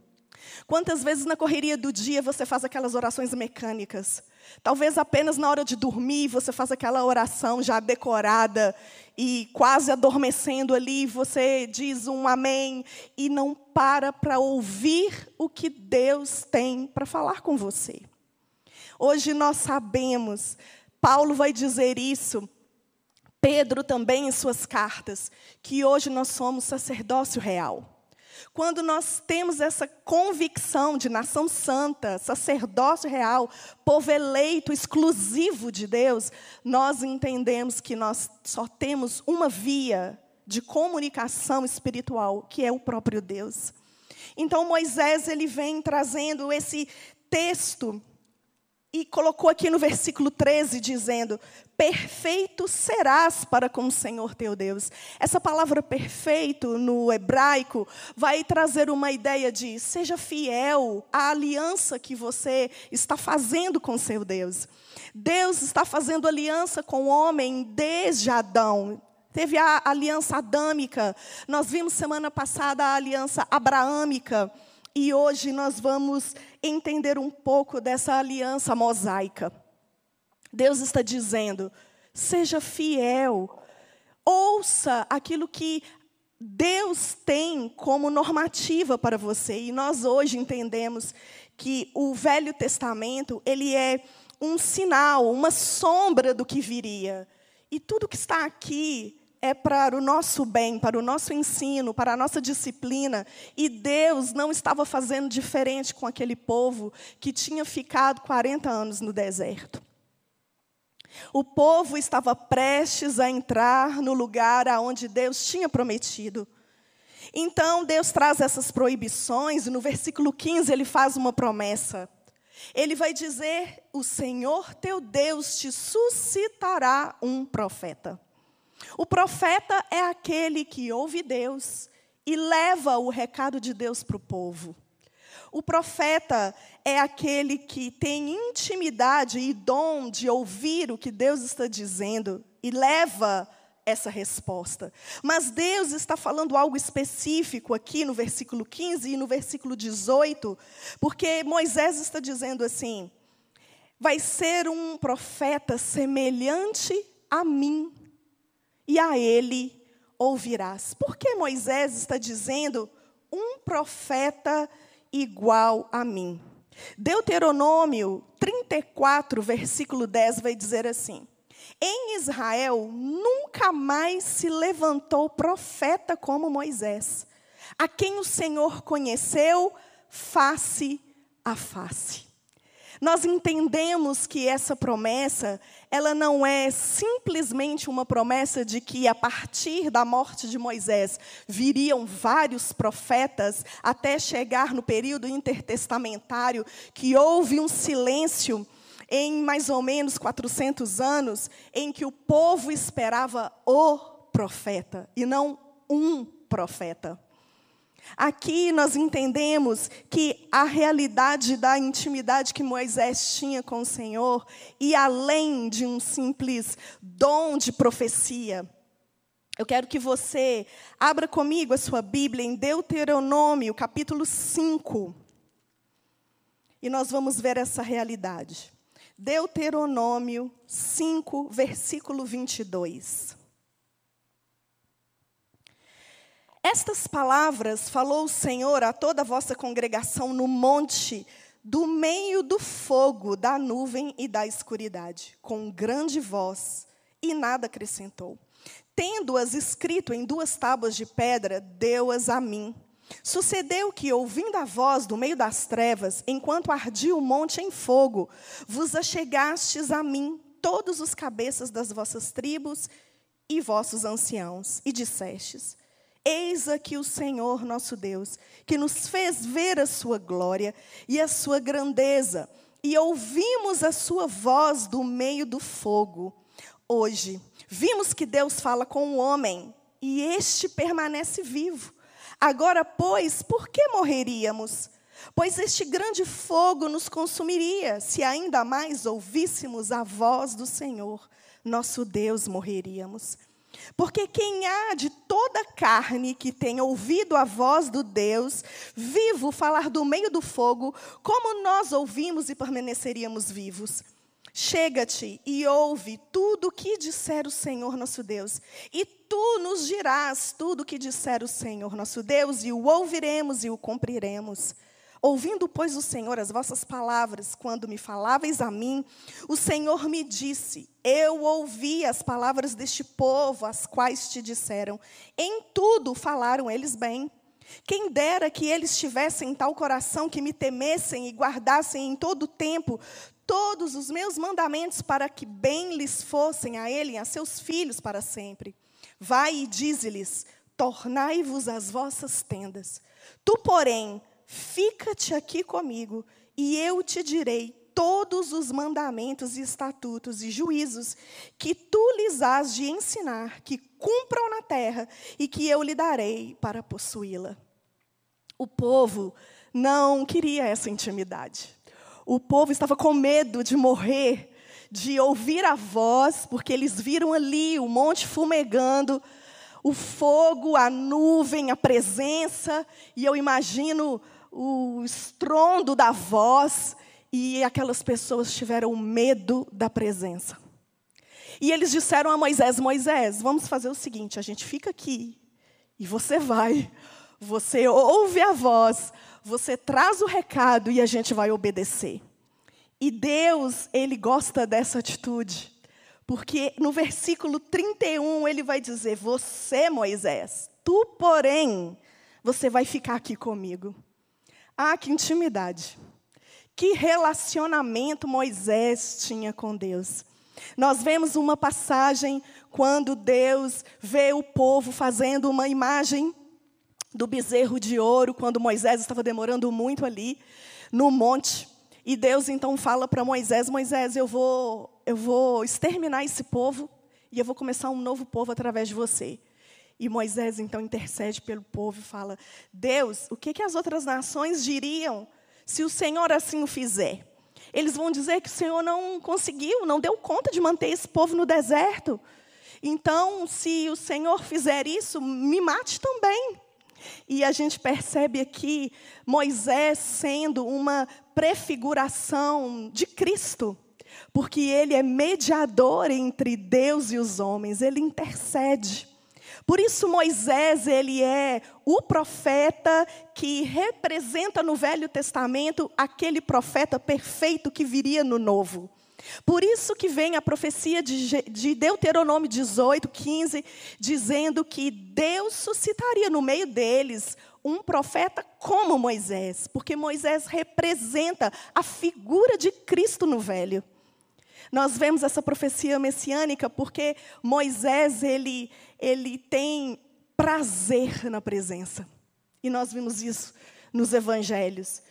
Quantas 0.65 1.03
vezes 1.03 1.25
na 1.25 1.35
correria 1.35 1.77
do 1.77 1.91
dia 1.91 2.21
você 2.21 2.45
faz 2.45 2.63
aquelas 2.63 2.95
orações 2.95 3.33
mecânicas? 3.33 4.23
Talvez 4.63 4.97
apenas 4.97 5.37
na 5.37 5.49
hora 5.49 5.63
de 5.63 5.75
dormir 5.75 6.27
você 6.27 6.51
faça 6.51 6.73
aquela 6.73 7.05
oração 7.05 7.61
já 7.61 7.79
decorada 7.79 8.75
e 9.17 9.49
quase 9.53 9.91
adormecendo 9.91 10.73
ali, 10.73 11.05
você 11.05 11.65
diz 11.67 12.07
um 12.07 12.27
amém 12.27 12.85
e 13.17 13.29
não 13.29 13.55
para 13.55 14.13
para 14.13 14.39
ouvir 14.39 15.33
o 15.37 15.49
que 15.49 15.69
Deus 15.69 16.45
tem 16.49 16.87
para 16.87 17.05
falar 17.05 17.41
com 17.41 17.57
você. 17.57 18.01
Hoje 18.99 19.33
nós 19.33 19.57
sabemos, 19.57 20.57
Paulo 20.99 21.33
vai 21.33 21.53
dizer 21.53 21.99
isso, 21.99 22.47
Pedro 23.39 23.83
também 23.83 24.27
em 24.27 24.31
suas 24.31 24.65
cartas, 24.65 25.31
que 25.61 25.85
hoje 25.85 26.09
nós 26.09 26.27
somos 26.29 26.63
sacerdócio 26.63 27.39
real. 27.39 27.96
Quando 28.53 28.81
nós 28.83 29.21
temos 29.25 29.59
essa 29.59 29.87
convicção 29.87 30.97
de 30.97 31.09
nação 31.09 31.47
santa, 31.47 32.17
sacerdócio 32.17 33.09
real, 33.09 33.49
povo 33.85 34.11
eleito 34.11 34.71
exclusivo 34.73 35.71
de 35.71 35.87
Deus, 35.87 36.31
nós 36.63 37.03
entendemos 37.03 37.79
que 37.79 37.95
nós 37.95 38.29
só 38.43 38.67
temos 38.67 39.23
uma 39.25 39.49
via 39.49 40.19
de 40.45 40.61
comunicação 40.61 41.65
espiritual, 41.65 42.43
que 42.49 42.63
é 42.63 42.71
o 42.71 42.79
próprio 42.79 43.21
Deus. 43.21 43.73
Então 44.35 44.65
Moisés 44.65 45.27
ele 45.27 45.47
vem 45.47 45.81
trazendo 45.81 46.51
esse 46.51 46.87
texto 47.29 48.01
e 49.01 49.05
colocou 49.05 49.47
aqui 49.49 49.69
no 49.69 49.77
versículo 49.77 50.31
13, 50.31 50.79
dizendo: 50.79 51.39
Perfeito 51.77 52.67
serás 52.67 53.45
para 53.45 53.69
com 53.69 53.85
o 53.85 53.91
Senhor 53.91 54.33
teu 54.33 54.55
Deus. 54.55 54.91
Essa 55.19 55.39
palavra 55.39 55.83
perfeito 55.83 56.77
no 56.79 57.11
hebraico 57.13 57.87
vai 58.15 58.43
trazer 58.43 58.89
uma 58.89 59.11
ideia 59.11 59.51
de 59.51 59.79
seja 59.79 60.17
fiel 60.17 61.05
à 61.13 61.29
aliança 61.29 61.99
que 61.99 62.15
você 62.15 62.71
está 62.91 63.15
fazendo 63.15 63.79
com 63.79 63.97
seu 63.97 64.25
Deus. 64.25 64.67
Deus 65.13 65.61
está 65.61 65.85
fazendo 65.85 66.27
aliança 66.27 66.81
com 66.81 67.03
o 67.03 67.07
homem 67.07 67.63
desde 67.63 68.31
Adão. 68.31 68.99
Teve 69.31 69.57
a 69.59 69.83
aliança 69.85 70.37
adâmica. 70.37 71.15
Nós 71.47 71.67
vimos 71.69 71.93
semana 71.93 72.31
passada 72.31 72.83
a 72.83 72.95
aliança 72.95 73.47
abraâmica. 73.51 74.51
E 74.99 75.13
hoje 75.13 75.51
nós 75.51 75.79
vamos 75.79 76.33
entender 76.61 77.19
um 77.19 77.29
pouco 77.29 77.79
dessa 77.79 78.15
aliança 78.15 78.75
mosaica. 78.75 79.53
Deus 80.51 80.79
está 80.79 81.03
dizendo: 81.03 81.71
seja 82.15 82.59
fiel, 82.59 83.61
ouça 84.25 85.05
aquilo 85.07 85.47
que 85.47 85.83
Deus 86.39 87.13
tem 87.13 87.69
como 87.69 88.09
normativa 88.09 88.97
para 88.97 89.19
você. 89.19 89.61
E 89.61 89.71
nós 89.71 90.03
hoje 90.03 90.39
entendemos 90.39 91.13
que 91.55 91.91
o 91.93 92.15
Velho 92.15 92.51
Testamento, 92.51 93.39
ele 93.45 93.75
é 93.75 94.03
um 94.41 94.57
sinal, 94.57 95.31
uma 95.31 95.51
sombra 95.51 96.33
do 96.33 96.43
que 96.43 96.59
viria. 96.59 97.27
E 97.69 97.79
tudo 97.79 98.07
que 98.07 98.15
está 98.15 98.45
aqui 98.45 99.26
é 99.47 99.53
para 99.53 99.95
o 99.95 100.01
nosso 100.01 100.45
bem, 100.45 100.77
para 100.77 100.97
o 100.97 101.01
nosso 101.01 101.33
ensino, 101.33 101.93
para 101.93 102.13
a 102.13 102.17
nossa 102.17 102.41
disciplina. 102.41 103.25
E 103.55 103.69
Deus 103.69 104.33
não 104.33 104.51
estava 104.51 104.85
fazendo 104.85 105.29
diferente 105.29 105.93
com 105.93 106.05
aquele 106.05 106.35
povo 106.35 106.93
que 107.19 107.33
tinha 107.33 107.65
ficado 107.65 108.21
40 108.21 108.69
anos 108.69 109.01
no 109.01 109.11
deserto. 109.11 109.81
O 111.33 111.43
povo 111.43 111.97
estava 111.97 112.35
prestes 112.35 113.19
a 113.19 113.29
entrar 113.29 114.01
no 114.01 114.13
lugar 114.13 114.67
aonde 114.67 115.07
Deus 115.07 115.45
tinha 115.45 115.67
prometido. 115.69 116.47
Então 117.33 117.83
Deus 117.83 118.11
traz 118.11 118.39
essas 118.39 118.71
proibições, 118.71 119.67
e 119.67 119.69
no 119.69 119.81
versículo 119.81 120.31
15 120.31 120.71
ele 120.71 120.85
faz 120.85 121.17
uma 121.17 121.33
promessa. 121.33 122.09
Ele 122.73 122.95
vai 122.95 123.13
dizer: 123.13 123.83
O 123.93 124.03
Senhor 124.03 124.73
teu 124.75 124.99
Deus 124.99 125.57
te 125.59 125.71
suscitará 125.71 127.15
um 127.21 127.45
profeta. 127.45 128.19
O 128.97 129.05
profeta 129.05 129.85
é 129.91 130.01
aquele 130.01 130.65
que 130.65 130.91
ouve 130.91 131.21
Deus 131.21 131.87
e 132.25 132.35
leva 132.35 132.97
o 132.97 133.09
recado 133.09 133.61
de 133.61 133.73
Deus 133.73 134.01
para 134.01 134.17
o 134.17 134.19
povo. 134.19 134.75
O 135.51 135.61
profeta 135.61 136.53
é 136.83 136.99
aquele 136.99 137.57
que 137.57 137.91
tem 137.91 138.31
intimidade 138.49 139.39
e 139.39 139.53
dom 139.53 140.09
de 140.09 140.27
ouvir 140.27 140.91
o 140.91 140.97
que 140.97 141.11
Deus 141.11 141.41
está 141.41 141.67
dizendo 141.67 142.43
e 142.61 142.71
leva 142.71 143.47
essa 143.85 144.09
resposta. 144.09 144.91
Mas 145.23 145.49
Deus 145.49 145.91
está 145.91 146.17
falando 146.17 146.57
algo 146.57 146.75
específico 146.75 147.73
aqui 147.73 148.03
no 148.03 148.13
versículo 148.13 148.65
15 148.65 149.09
e 149.13 149.15
no 149.15 149.25
versículo 149.25 149.77
18, 149.77 150.57
porque 150.99 151.43
Moisés 151.45 152.01
está 152.01 152.19
dizendo 152.19 152.63
assim: 152.65 153.09
vai 153.97 154.19
ser 154.19 154.67
um 154.67 154.97
profeta 154.97 155.77
semelhante 155.77 156.93
a 157.31 157.45
mim, 157.45 157.93
e 158.87 158.97
a 158.99 159.17
ele 159.17 159.79
ouvirás. 160.17 160.93
Por 160.93 161.17
que 161.17 161.35
Moisés 161.35 161.95
está 161.97 162.17
dizendo 162.17 162.89
um 163.31 163.59
profeta 163.59 164.69
igual 165.11 165.89
a 165.91 166.03
mim? 166.05 166.41
Deuteronômio 166.97 168.23
34, 168.39 169.41
versículo 169.41 170.07
10 170.07 170.41
vai 170.41 170.55
dizer 170.55 170.85
assim: 170.87 171.27
em 171.81 172.15
Israel 172.15 172.89
nunca 172.91 173.71
mais 173.71 174.23
se 174.23 174.49
levantou 174.49 175.29
profeta 175.29 176.15
como 176.15 176.49
Moisés, 176.49 177.27
a 177.77 177.87
quem 177.87 178.19
o 178.19 178.23
Senhor 178.23 178.81
conheceu 178.81 179.73
face 180.09 181.01
a 181.43 181.55
face. 181.55 182.26
Nós 183.01 183.25
entendemos 183.25 184.25
que 184.25 184.47
essa 184.47 184.75
promessa, 184.75 185.59
ela 185.91 186.15
não 186.15 186.45
é 186.45 186.71
simplesmente 186.71 187.89
uma 187.89 188.05
promessa 188.05 188.65
de 188.65 188.81
que 188.81 189.07
a 189.07 189.13
partir 189.13 189.89
da 189.89 190.03
morte 190.03 190.49
de 190.49 190.57
Moisés 190.57 191.19
viriam 191.47 192.05
vários 192.05 192.73
profetas 192.73 193.63
até 193.83 194.17
chegar 194.17 194.73
no 194.73 194.81
período 194.81 195.27
intertestamentário 195.27 196.65
que 196.93 197.15
houve 197.15 197.59
um 197.59 197.67
silêncio 197.67 198.65
em 199.09 199.41
mais 199.41 199.69
ou 199.69 199.81
menos 199.81 200.17
400 200.17 200.99
anos, 200.99 201.49
em 201.73 201.91
que 201.91 202.05
o 202.05 202.11
povo 202.11 202.71
esperava 202.71 203.51
o 203.65 203.97
profeta 204.31 205.09
e 205.15 205.25
não 205.25 205.57
um 205.89 206.25
profeta. 206.25 207.19
Aqui 208.15 208.71
nós 208.71 208.95
entendemos 208.95 209.89
que 210.09 210.47
a 210.51 210.63
realidade 210.63 211.57
da 211.57 211.77
intimidade 211.77 212.53
que 212.53 212.63
Moisés 212.63 213.35
tinha 213.35 213.61
com 213.61 213.81
o 213.81 213.85
Senhor, 213.85 214.45
e 214.79 214.95
além 214.95 215.69
de 215.69 215.85
um 215.85 215.99
simples 215.99 216.77
dom 217.01 217.57
de 217.57 217.71
profecia, 217.71 218.67
eu 219.57 219.65
quero 219.65 219.87
que 219.87 219.97
você 219.97 220.67
abra 220.99 221.27
comigo 221.27 221.73
a 221.73 221.77
sua 221.77 222.01
Bíblia 222.01 222.45
em 222.45 222.55
Deuteronômio, 222.55 223.73
capítulo 223.73 224.23
5. 224.23 225.15
E 226.79 226.89
nós 226.89 227.09
vamos 227.09 227.41
ver 227.41 227.57
essa 227.57 227.81
realidade. 227.81 228.71
Deuteronômio 229.17 230.51
5, 230.67 231.49
versículo 231.49 232.23
22. 232.23 233.36
Estas 236.69 237.07
palavras 237.07 237.89
falou 237.89 238.25
o 238.25 238.27
Senhor 238.27 238.83
a 238.83 238.91
toda 238.91 239.21
a 239.21 239.25
vossa 239.25 239.55
congregação 239.55 240.33
no 240.33 240.49
monte, 240.49 241.25
do 241.63 241.87
meio 241.87 242.43
do 242.43 242.59
fogo, 242.59 243.37
da 243.37 243.57
nuvem 243.57 244.13
e 244.17 244.27
da 244.27 244.45
escuridade, 244.45 245.37
com 245.41 245.71
grande 245.71 246.19
voz, 246.19 246.85
e 247.21 247.33
nada 247.33 247.67
acrescentou. 247.67 248.37
Tendo-as 248.93 249.53
escrito 249.53 250.13
em 250.13 250.25
duas 250.25 250.57
tábuas 250.57 250.93
de 250.93 251.05
pedra, 251.05 251.61
deu-as 251.61 252.27
a 252.27 252.41
mim 252.41 252.75
Sucedeu 253.23 253.93
que, 253.93 254.11
ouvindo 254.11 254.57
a 254.57 254.65
voz 254.65 255.05
do 255.05 255.15
meio 255.15 255.37
das 255.37 255.65
trevas, 255.65 256.21
enquanto 256.27 256.73
ardia 256.73 257.15
o 257.15 257.21
monte 257.21 257.61
em 257.61 257.71
fogo, 257.71 258.29
vos 258.67 258.93
achegastes 258.93 259.91
a 259.91 260.03
mim, 260.03 260.37
todos 260.61 260.99
os 260.99 261.15
cabeças 261.15 261.69
das 261.69 261.89
vossas 261.89 262.33
tribos 262.33 262.89
e 263.49 263.61
vossos 263.61 264.03
anciãos, 264.03 264.81
e 264.85 264.91
dissestes: 264.91 265.76
Eis 266.29 266.67
aqui 266.67 266.97
o 266.97 267.05
Senhor 267.05 267.63
nosso 267.63 267.95
Deus, 267.95 268.37
que 268.65 268.77
nos 268.77 269.07
fez 269.07 269.45
ver 269.45 269.79
a 269.79 269.85
sua 269.85 270.17
glória 270.17 270.75
e 271.07 271.21
a 271.21 271.27
sua 271.27 271.57
grandeza, 271.57 272.49
e 272.83 272.97
ouvimos 272.97 273.81
a 273.81 273.93
sua 273.93 274.27
voz 274.27 274.87
do 274.87 275.05
meio 275.05 275.45
do 275.45 275.57
fogo. 275.57 276.35
Hoje, 276.85 277.41
vimos 277.69 278.13
que 278.13 278.25
Deus 278.25 278.59
fala 278.59 278.85
com 278.85 279.13
o 279.13 279.17
homem, 279.19 279.73
e 280.01 280.21
este 280.21 280.67
permanece 280.67 281.41
vivo. 281.43 281.93
Agora, 282.41 282.83
pois, 282.83 283.41
por 283.41 283.69
que 283.69 283.87
morreríamos? 283.93 284.89
Pois 285.33 285.57
este 285.57 285.85
grande 285.85 286.25
fogo 286.25 286.89
nos 286.89 287.07
consumiria, 287.07 288.01
se 288.01 288.21
ainda 288.21 288.65
mais 288.65 289.05
ouvíssemos 289.05 289.93
a 289.93 290.03
voz 290.03 290.55
do 290.55 290.65
Senhor, 290.65 291.25
nosso 291.63 292.03
Deus, 292.03 292.49
morreríamos. 292.49 293.37
Porque 293.95 294.27
quem 294.27 294.65
há 294.65 294.93
de 294.93 295.09
toda 295.09 295.65
carne 295.65 296.33
que 296.33 296.51
tenha 296.51 296.83
ouvido 296.83 297.35
a 297.35 297.43
voz 297.43 297.89
do 297.89 298.03
Deus 298.03 298.63
vivo 298.95 299.51
falar 299.51 299.89
do 299.89 300.05
meio 300.05 300.29
do 300.29 300.41
fogo, 300.41 300.93
como 301.23 301.63
nós 301.63 301.91
ouvimos 301.91 302.49
e 302.49 302.55
permaneceríamos 302.55 303.51
vivos? 303.51 304.03
Chega-te 304.53 305.39
e 305.45 305.67
ouve 305.67 306.19
tudo 306.31 306.69
o 306.69 306.71
que 306.71 306.97
disser 306.97 307.45
o 307.45 307.51
Senhor 307.51 307.95
nosso 307.95 308.23
Deus, 308.23 308.59
e 308.91 309.05
tu 309.05 309.59
nos 309.59 309.87
dirás 309.87 310.55
tudo 310.57 310.81
o 310.81 310.85
que 310.85 310.97
disser 310.97 311.43
o 311.43 311.47
Senhor 311.47 311.95
nosso 311.95 312.23
Deus, 312.23 312.63
e 312.63 312.71
o 312.71 312.85
ouviremos 312.85 313.63
e 313.63 313.69
o 313.69 313.77
cumpriremos. 313.77 314.73
Ouvindo, 315.21 315.67
pois, 315.67 315.95
o 315.95 316.01
Senhor 316.01 316.39
as 316.39 316.51
vossas 316.51 316.83
palavras, 316.83 317.55
quando 317.55 317.87
me 317.87 317.97
faláveis 317.97 318.61
a 318.61 318.69
mim, 318.69 319.03
o 319.47 319.55
Senhor 319.55 320.07
me 320.07 320.23
disse: 320.23 320.89
Eu 321.03 321.41
ouvi 321.41 322.05
as 322.05 322.21
palavras 322.21 322.75
deste 322.75 323.03
povo, 323.03 323.65
as 323.65 323.85
quais 323.85 324.29
te 324.29 324.41
disseram. 324.41 324.99
Em 325.37 325.63
tudo 325.73 326.13
falaram 326.13 326.69
eles 326.69 326.95
bem. 326.95 327.31
Quem 327.85 328.09
dera 328.09 328.49
que 328.49 328.65
eles 328.65 328.97
tivessem 328.97 329.53
tal 329.53 329.75
coração 329.75 330.29
que 330.29 330.41
me 330.41 330.53
temessem 330.53 331.27
e 331.27 331.31
guardassem 331.31 332.11
em 332.11 332.15
todo 332.15 332.47
tempo 332.47 332.99
todos 333.45 333.95
os 333.95 334.09
meus 334.09 334.37
mandamentos 334.37 335.01
para 335.01 335.29
que 335.29 335.45
bem 335.45 335.95
lhes 335.95 336.21
fossem 336.21 336.77
a 336.77 336.91
ele 336.91 337.13
e 337.13 337.17
a 337.17 337.25
seus 337.25 337.59
filhos 337.59 337.99
para 337.99 338.21
sempre. 338.21 338.75
Vai 339.19 339.55
e 339.55 339.67
dize-lhes: 339.67 340.45
tornai-vos 340.75 341.67
as 341.67 341.89
vossas 341.89 342.43
tendas. 342.43 343.01
Tu, 343.43 343.57
porém, 343.63 344.21
fica-te 344.47 345.35
aqui 345.35 345.61
comigo, 345.63 346.25
e 346.55 346.77
eu 346.77 347.03
te 347.03 347.21
direi 347.21 347.75
todos 347.93 348.53
os 348.53 348.71
mandamentos 348.71 349.57
e 349.57 349.61
estatutos 349.61 350.41
e 350.41 350.49
juízos 350.49 351.17
que 351.57 351.75
tu 351.75 351.99
lhes 352.17 352.41
has 352.41 352.73
de 352.73 352.89
ensinar, 352.89 353.61
que 353.61 353.77
cumpram 353.77 354.49
na 354.49 354.61
terra 354.61 355.07
e 355.37 355.47
que 355.47 355.67
eu 355.67 355.83
lhe 355.83 355.93
darei 355.93 356.55
para 356.61 356.81
possuí-la. 356.81 357.57
O 358.57 358.65
povo 358.65 359.35
não 359.73 360.25
queria 360.25 360.63
essa 360.63 360.89
intimidade. 360.89 361.75
O 362.25 362.39
povo 362.39 362.71
estava 362.71 362.95
com 362.95 363.13
medo 363.13 363.63
de 363.63 363.75
morrer, 363.75 364.55
de 364.89 365.19
ouvir 365.19 365.65
a 365.65 365.75
voz, 365.75 366.45
porque 366.45 366.71
eles 366.71 366.99
viram 366.99 367.33
ali 367.33 367.79
o 367.79 367.87
monte 367.87 368.25
fumegando, 368.25 369.21
o 369.83 369.93
fogo, 369.93 370.75
a 370.75 370.89
nuvem, 370.89 371.71
a 371.71 371.75
presença, 371.75 372.85
e 373.15 373.25
eu 373.25 373.35
imagino 373.35 374.21
o 374.57 375.03
estrondo 375.05 375.95
da 375.95 376.11
voz, 376.11 376.95
e 377.31 377.63
aquelas 377.63 378.01
pessoas 378.01 378.51
tiveram 378.51 378.95
medo 378.95 379.67
da 379.71 379.87
presença. 379.87 380.57
E 381.61 381.71
eles 381.71 381.91
disseram 381.91 382.31
a 382.31 382.37
Moisés: 382.37 382.79
Moisés, 382.79 383.39
vamos 383.39 383.67
fazer 383.67 383.87
o 383.87 383.93
seguinte: 383.93 384.39
a 384.39 384.41
gente 384.41 384.65
fica 384.65 384.89
aqui 384.89 385.37
e 385.99 386.07
você 386.07 386.39
vai, 386.39 386.91
você 387.39 387.87
ouve 387.87 388.41
a 388.41 388.51
voz, 388.51 389.13
você 389.43 389.77
traz 389.77 390.21
o 390.21 390.25
recado 390.25 390.89
e 390.89 390.99
a 390.99 391.05
gente 391.05 391.35
vai 391.35 391.51
obedecer. 391.51 392.19
E 392.99 393.11
Deus, 393.11 393.87
ele 393.93 394.17
gosta 394.17 394.65
dessa 394.65 394.97
atitude. 394.97 395.71
Porque 396.25 396.73
no 396.79 396.91
versículo 396.91 397.59
31 397.59 398.47
ele 398.47 398.63
vai 398.63 398.81
dizer: 398.81 399.15
Você, 399.17 399.87
Moisés, 399.89 400.67
tu, 400.83 401.05
porém, 401.19 401.95
você 402.43 402.71
vai 402.71 402.85
ficar 402.85 403.15
aqui 403.15 403.35
comigo. 403.35 403.95
Ah, 404.77 404.95
que 404.95 405.11
intimidade. 405.11 405.97
Que 406.75 406.93
relacionamento 406.93 408.27
Moisés 408.27 409.25
tinha 409.25 409.51
com 409.51 409.75
Deus. 409.75 410.23
Nós 410.77 411.01
vemos 411.01 411.35
uma 411.35 411.57
passagem 411.57 412.43
quando 412.69 413.15
Deus 413.15 413.83
vê 413.99 414.33
o 414.33 414.43
povo 414.43 414.91
fazendo 414.91 415.49
uma 415.49 415.67
imagem 415.67 416.31
do 417.11 417.25
bezerro 417.25 417.79
de 417.79 417.99
ouro, 417.99 418.33
quando 418.33 418.59
Moisés 418.59 419.01
estava 419.01 419.23
demorando 419.23 419.71
muito 419.71 420.05
ali 420.05 420.37
no 420.91 421.09
monte. 421.09 421.67
E 422.05 422.15
Deus 422.15 422.47
então 422.47 422.77
fala 422.77 423.07
para 423.07 423.25
Moisés: 423.25 423.69
Moisés, 423.69 424.15
eu 424.15 424.27
vou, 424.27 425.01
eu 425.05 425.15
vou 425.15 425.63
exterminar 425.63 426.23
esse 426.23 426.43
povo 426.43 426.87
e 427.31 427.39
eu 427.39 427.45
vou 427.45 427.55
começar 427.55 427.89
um 427.89 427.99
novo 427.99 428.23
povo 428.23 428.51
através 428.51 428.87
de 428.87 428.93
você. 428.93 429.39
E 429.99 430.07
Moisés 430.07 430.59
então 430.59 430.79
intercede 430.79 431.41
pelo 431.41 431.61
povo 431.61 431.99
e 431.99 432.03
fala: 432.03 432.37
Deus, 432.71 433.27
o 433.31 433.35
que, 433.35 433.53
que 433.53 433.63
as 433.63 433.75
outras 433.75 434.05
nações 434.05 434.63
diriam 434.63 435.27
se 435.65 435.83
o 435.83 435.89
Senhor 435.89 436.31
assim 436.31 436.61
o 436.61 436.67
fizer? 436.67 437.25
Eles 437.73 437.95
vão 437.95 438.11
dizer 438.11 438.41
que 438.41 438.49
o 438.49 438.51
Senhor 438.51 438.81
não 438.81 439.19
conseguiu, 439.19 439.85
não 439.85 439.99
deu 439.99 440.17
conta 440.17 440.51
de 440.51 440.61
manter 440.61 440.89
esse 440.89 441.07
povo 441.07 441.35
no 441.35 441.45
deserto. 441.45 442.19
Então, 442.81 443.47
se 443.47 443.89
o 443.89 443.95
Senhor 443.95 444.43
fizer 444.43 444.87
isso, 444.87 445.19
me 445.19 445.59
mate 445.59 445.99
também. 445.99 446.57
E 447.27 447.43
a 447.43 447.51
gente 447.51 447.79
percebe 447.79 448.39
aqui 448.39 448.91
Moisés 449.25 449.99
sendo 449.99 450.65
uma 450.65 451.07
prefiguração 451.35 452.89
de 452.91 453.05
Cristo, 453.05 453.77
porque 454.33 454.61
ele 454.61 454.93
é 454.93 455.03
mediador 455.03 456.09
entre 456.09 456.55
Deus 456.55 457.11
e 457.11 457.17
os 457.17 457.39
homens, 457.39 457.81
ele 457.81 457.99
intercede. 457.99 459.07
Por 459.67 459.81
isso 459.81 460.07
Moisés, 460.07 460.87
ele 460.87 461.21
é 461.21 461.61
o 461.83 462.01
profeta 462.01 463.05
que 463.35 463.63
representa 463.63 464.63
no 464.63 464.77
Velho 464.77 465.09
Testamento 465.09 465.91
aquele 465.97 466.39
profeta 466.39 466.97
perfeito 466.97 467.69
que 467.69 467.83
viria 467.83 468.23
no 468.23 468.39
Novo. 468.39 468.89
Por 469.45 469.65
isso 469.65 469.93
que 469.93 470.07
vem 470.07 470.37
a 470.37 470.41
profecia 470.41 471.03
de 471.03 471.75
Deuteronômio 471.75 472.47
18, 472.47 473.09
15, 473.09 473.65
dizendo 473.99 474.63
que 474.63 474.89
Deus 474.89 475.53
suscitaria 475.53 476.29
no 476.29 476.41
meio 476.41 476.65
deles 476.65 477.35
um 477.61 477.83
profeta 477.83 478.45
como 478.59 478.97
Moisés, 478.97 479.67
porque 479.67 479.97
Moisés 479.97 480.45
representa 480.45 481.51
a 481.75 481.83
figura 481.83 482.57
de 482.57 482.71
Cristo 482.71 483.25
no 483.25 483.37
Velho. 483.37 483.83
Nós 484.71 484.97
vemos 484.97 485.23
essa 485.23 485.41
profecia 485.41 485.97
messiânica 485.97 486.69
porque 486.69 487.15
Moisés 487.41 488.21
ele, 488.21 488.69
ele 488.99 489.37
tem 489.37 489.99
prazer 490.35 491.29
na 491.29 491.41
presença. 491.41 492.07
E 492.63 492.69
nós 492.69 492.91
vimos 492.91 493.21
isso 493.21 493.53
nos 493.93 494.13
evangelhos. 494.13 495.01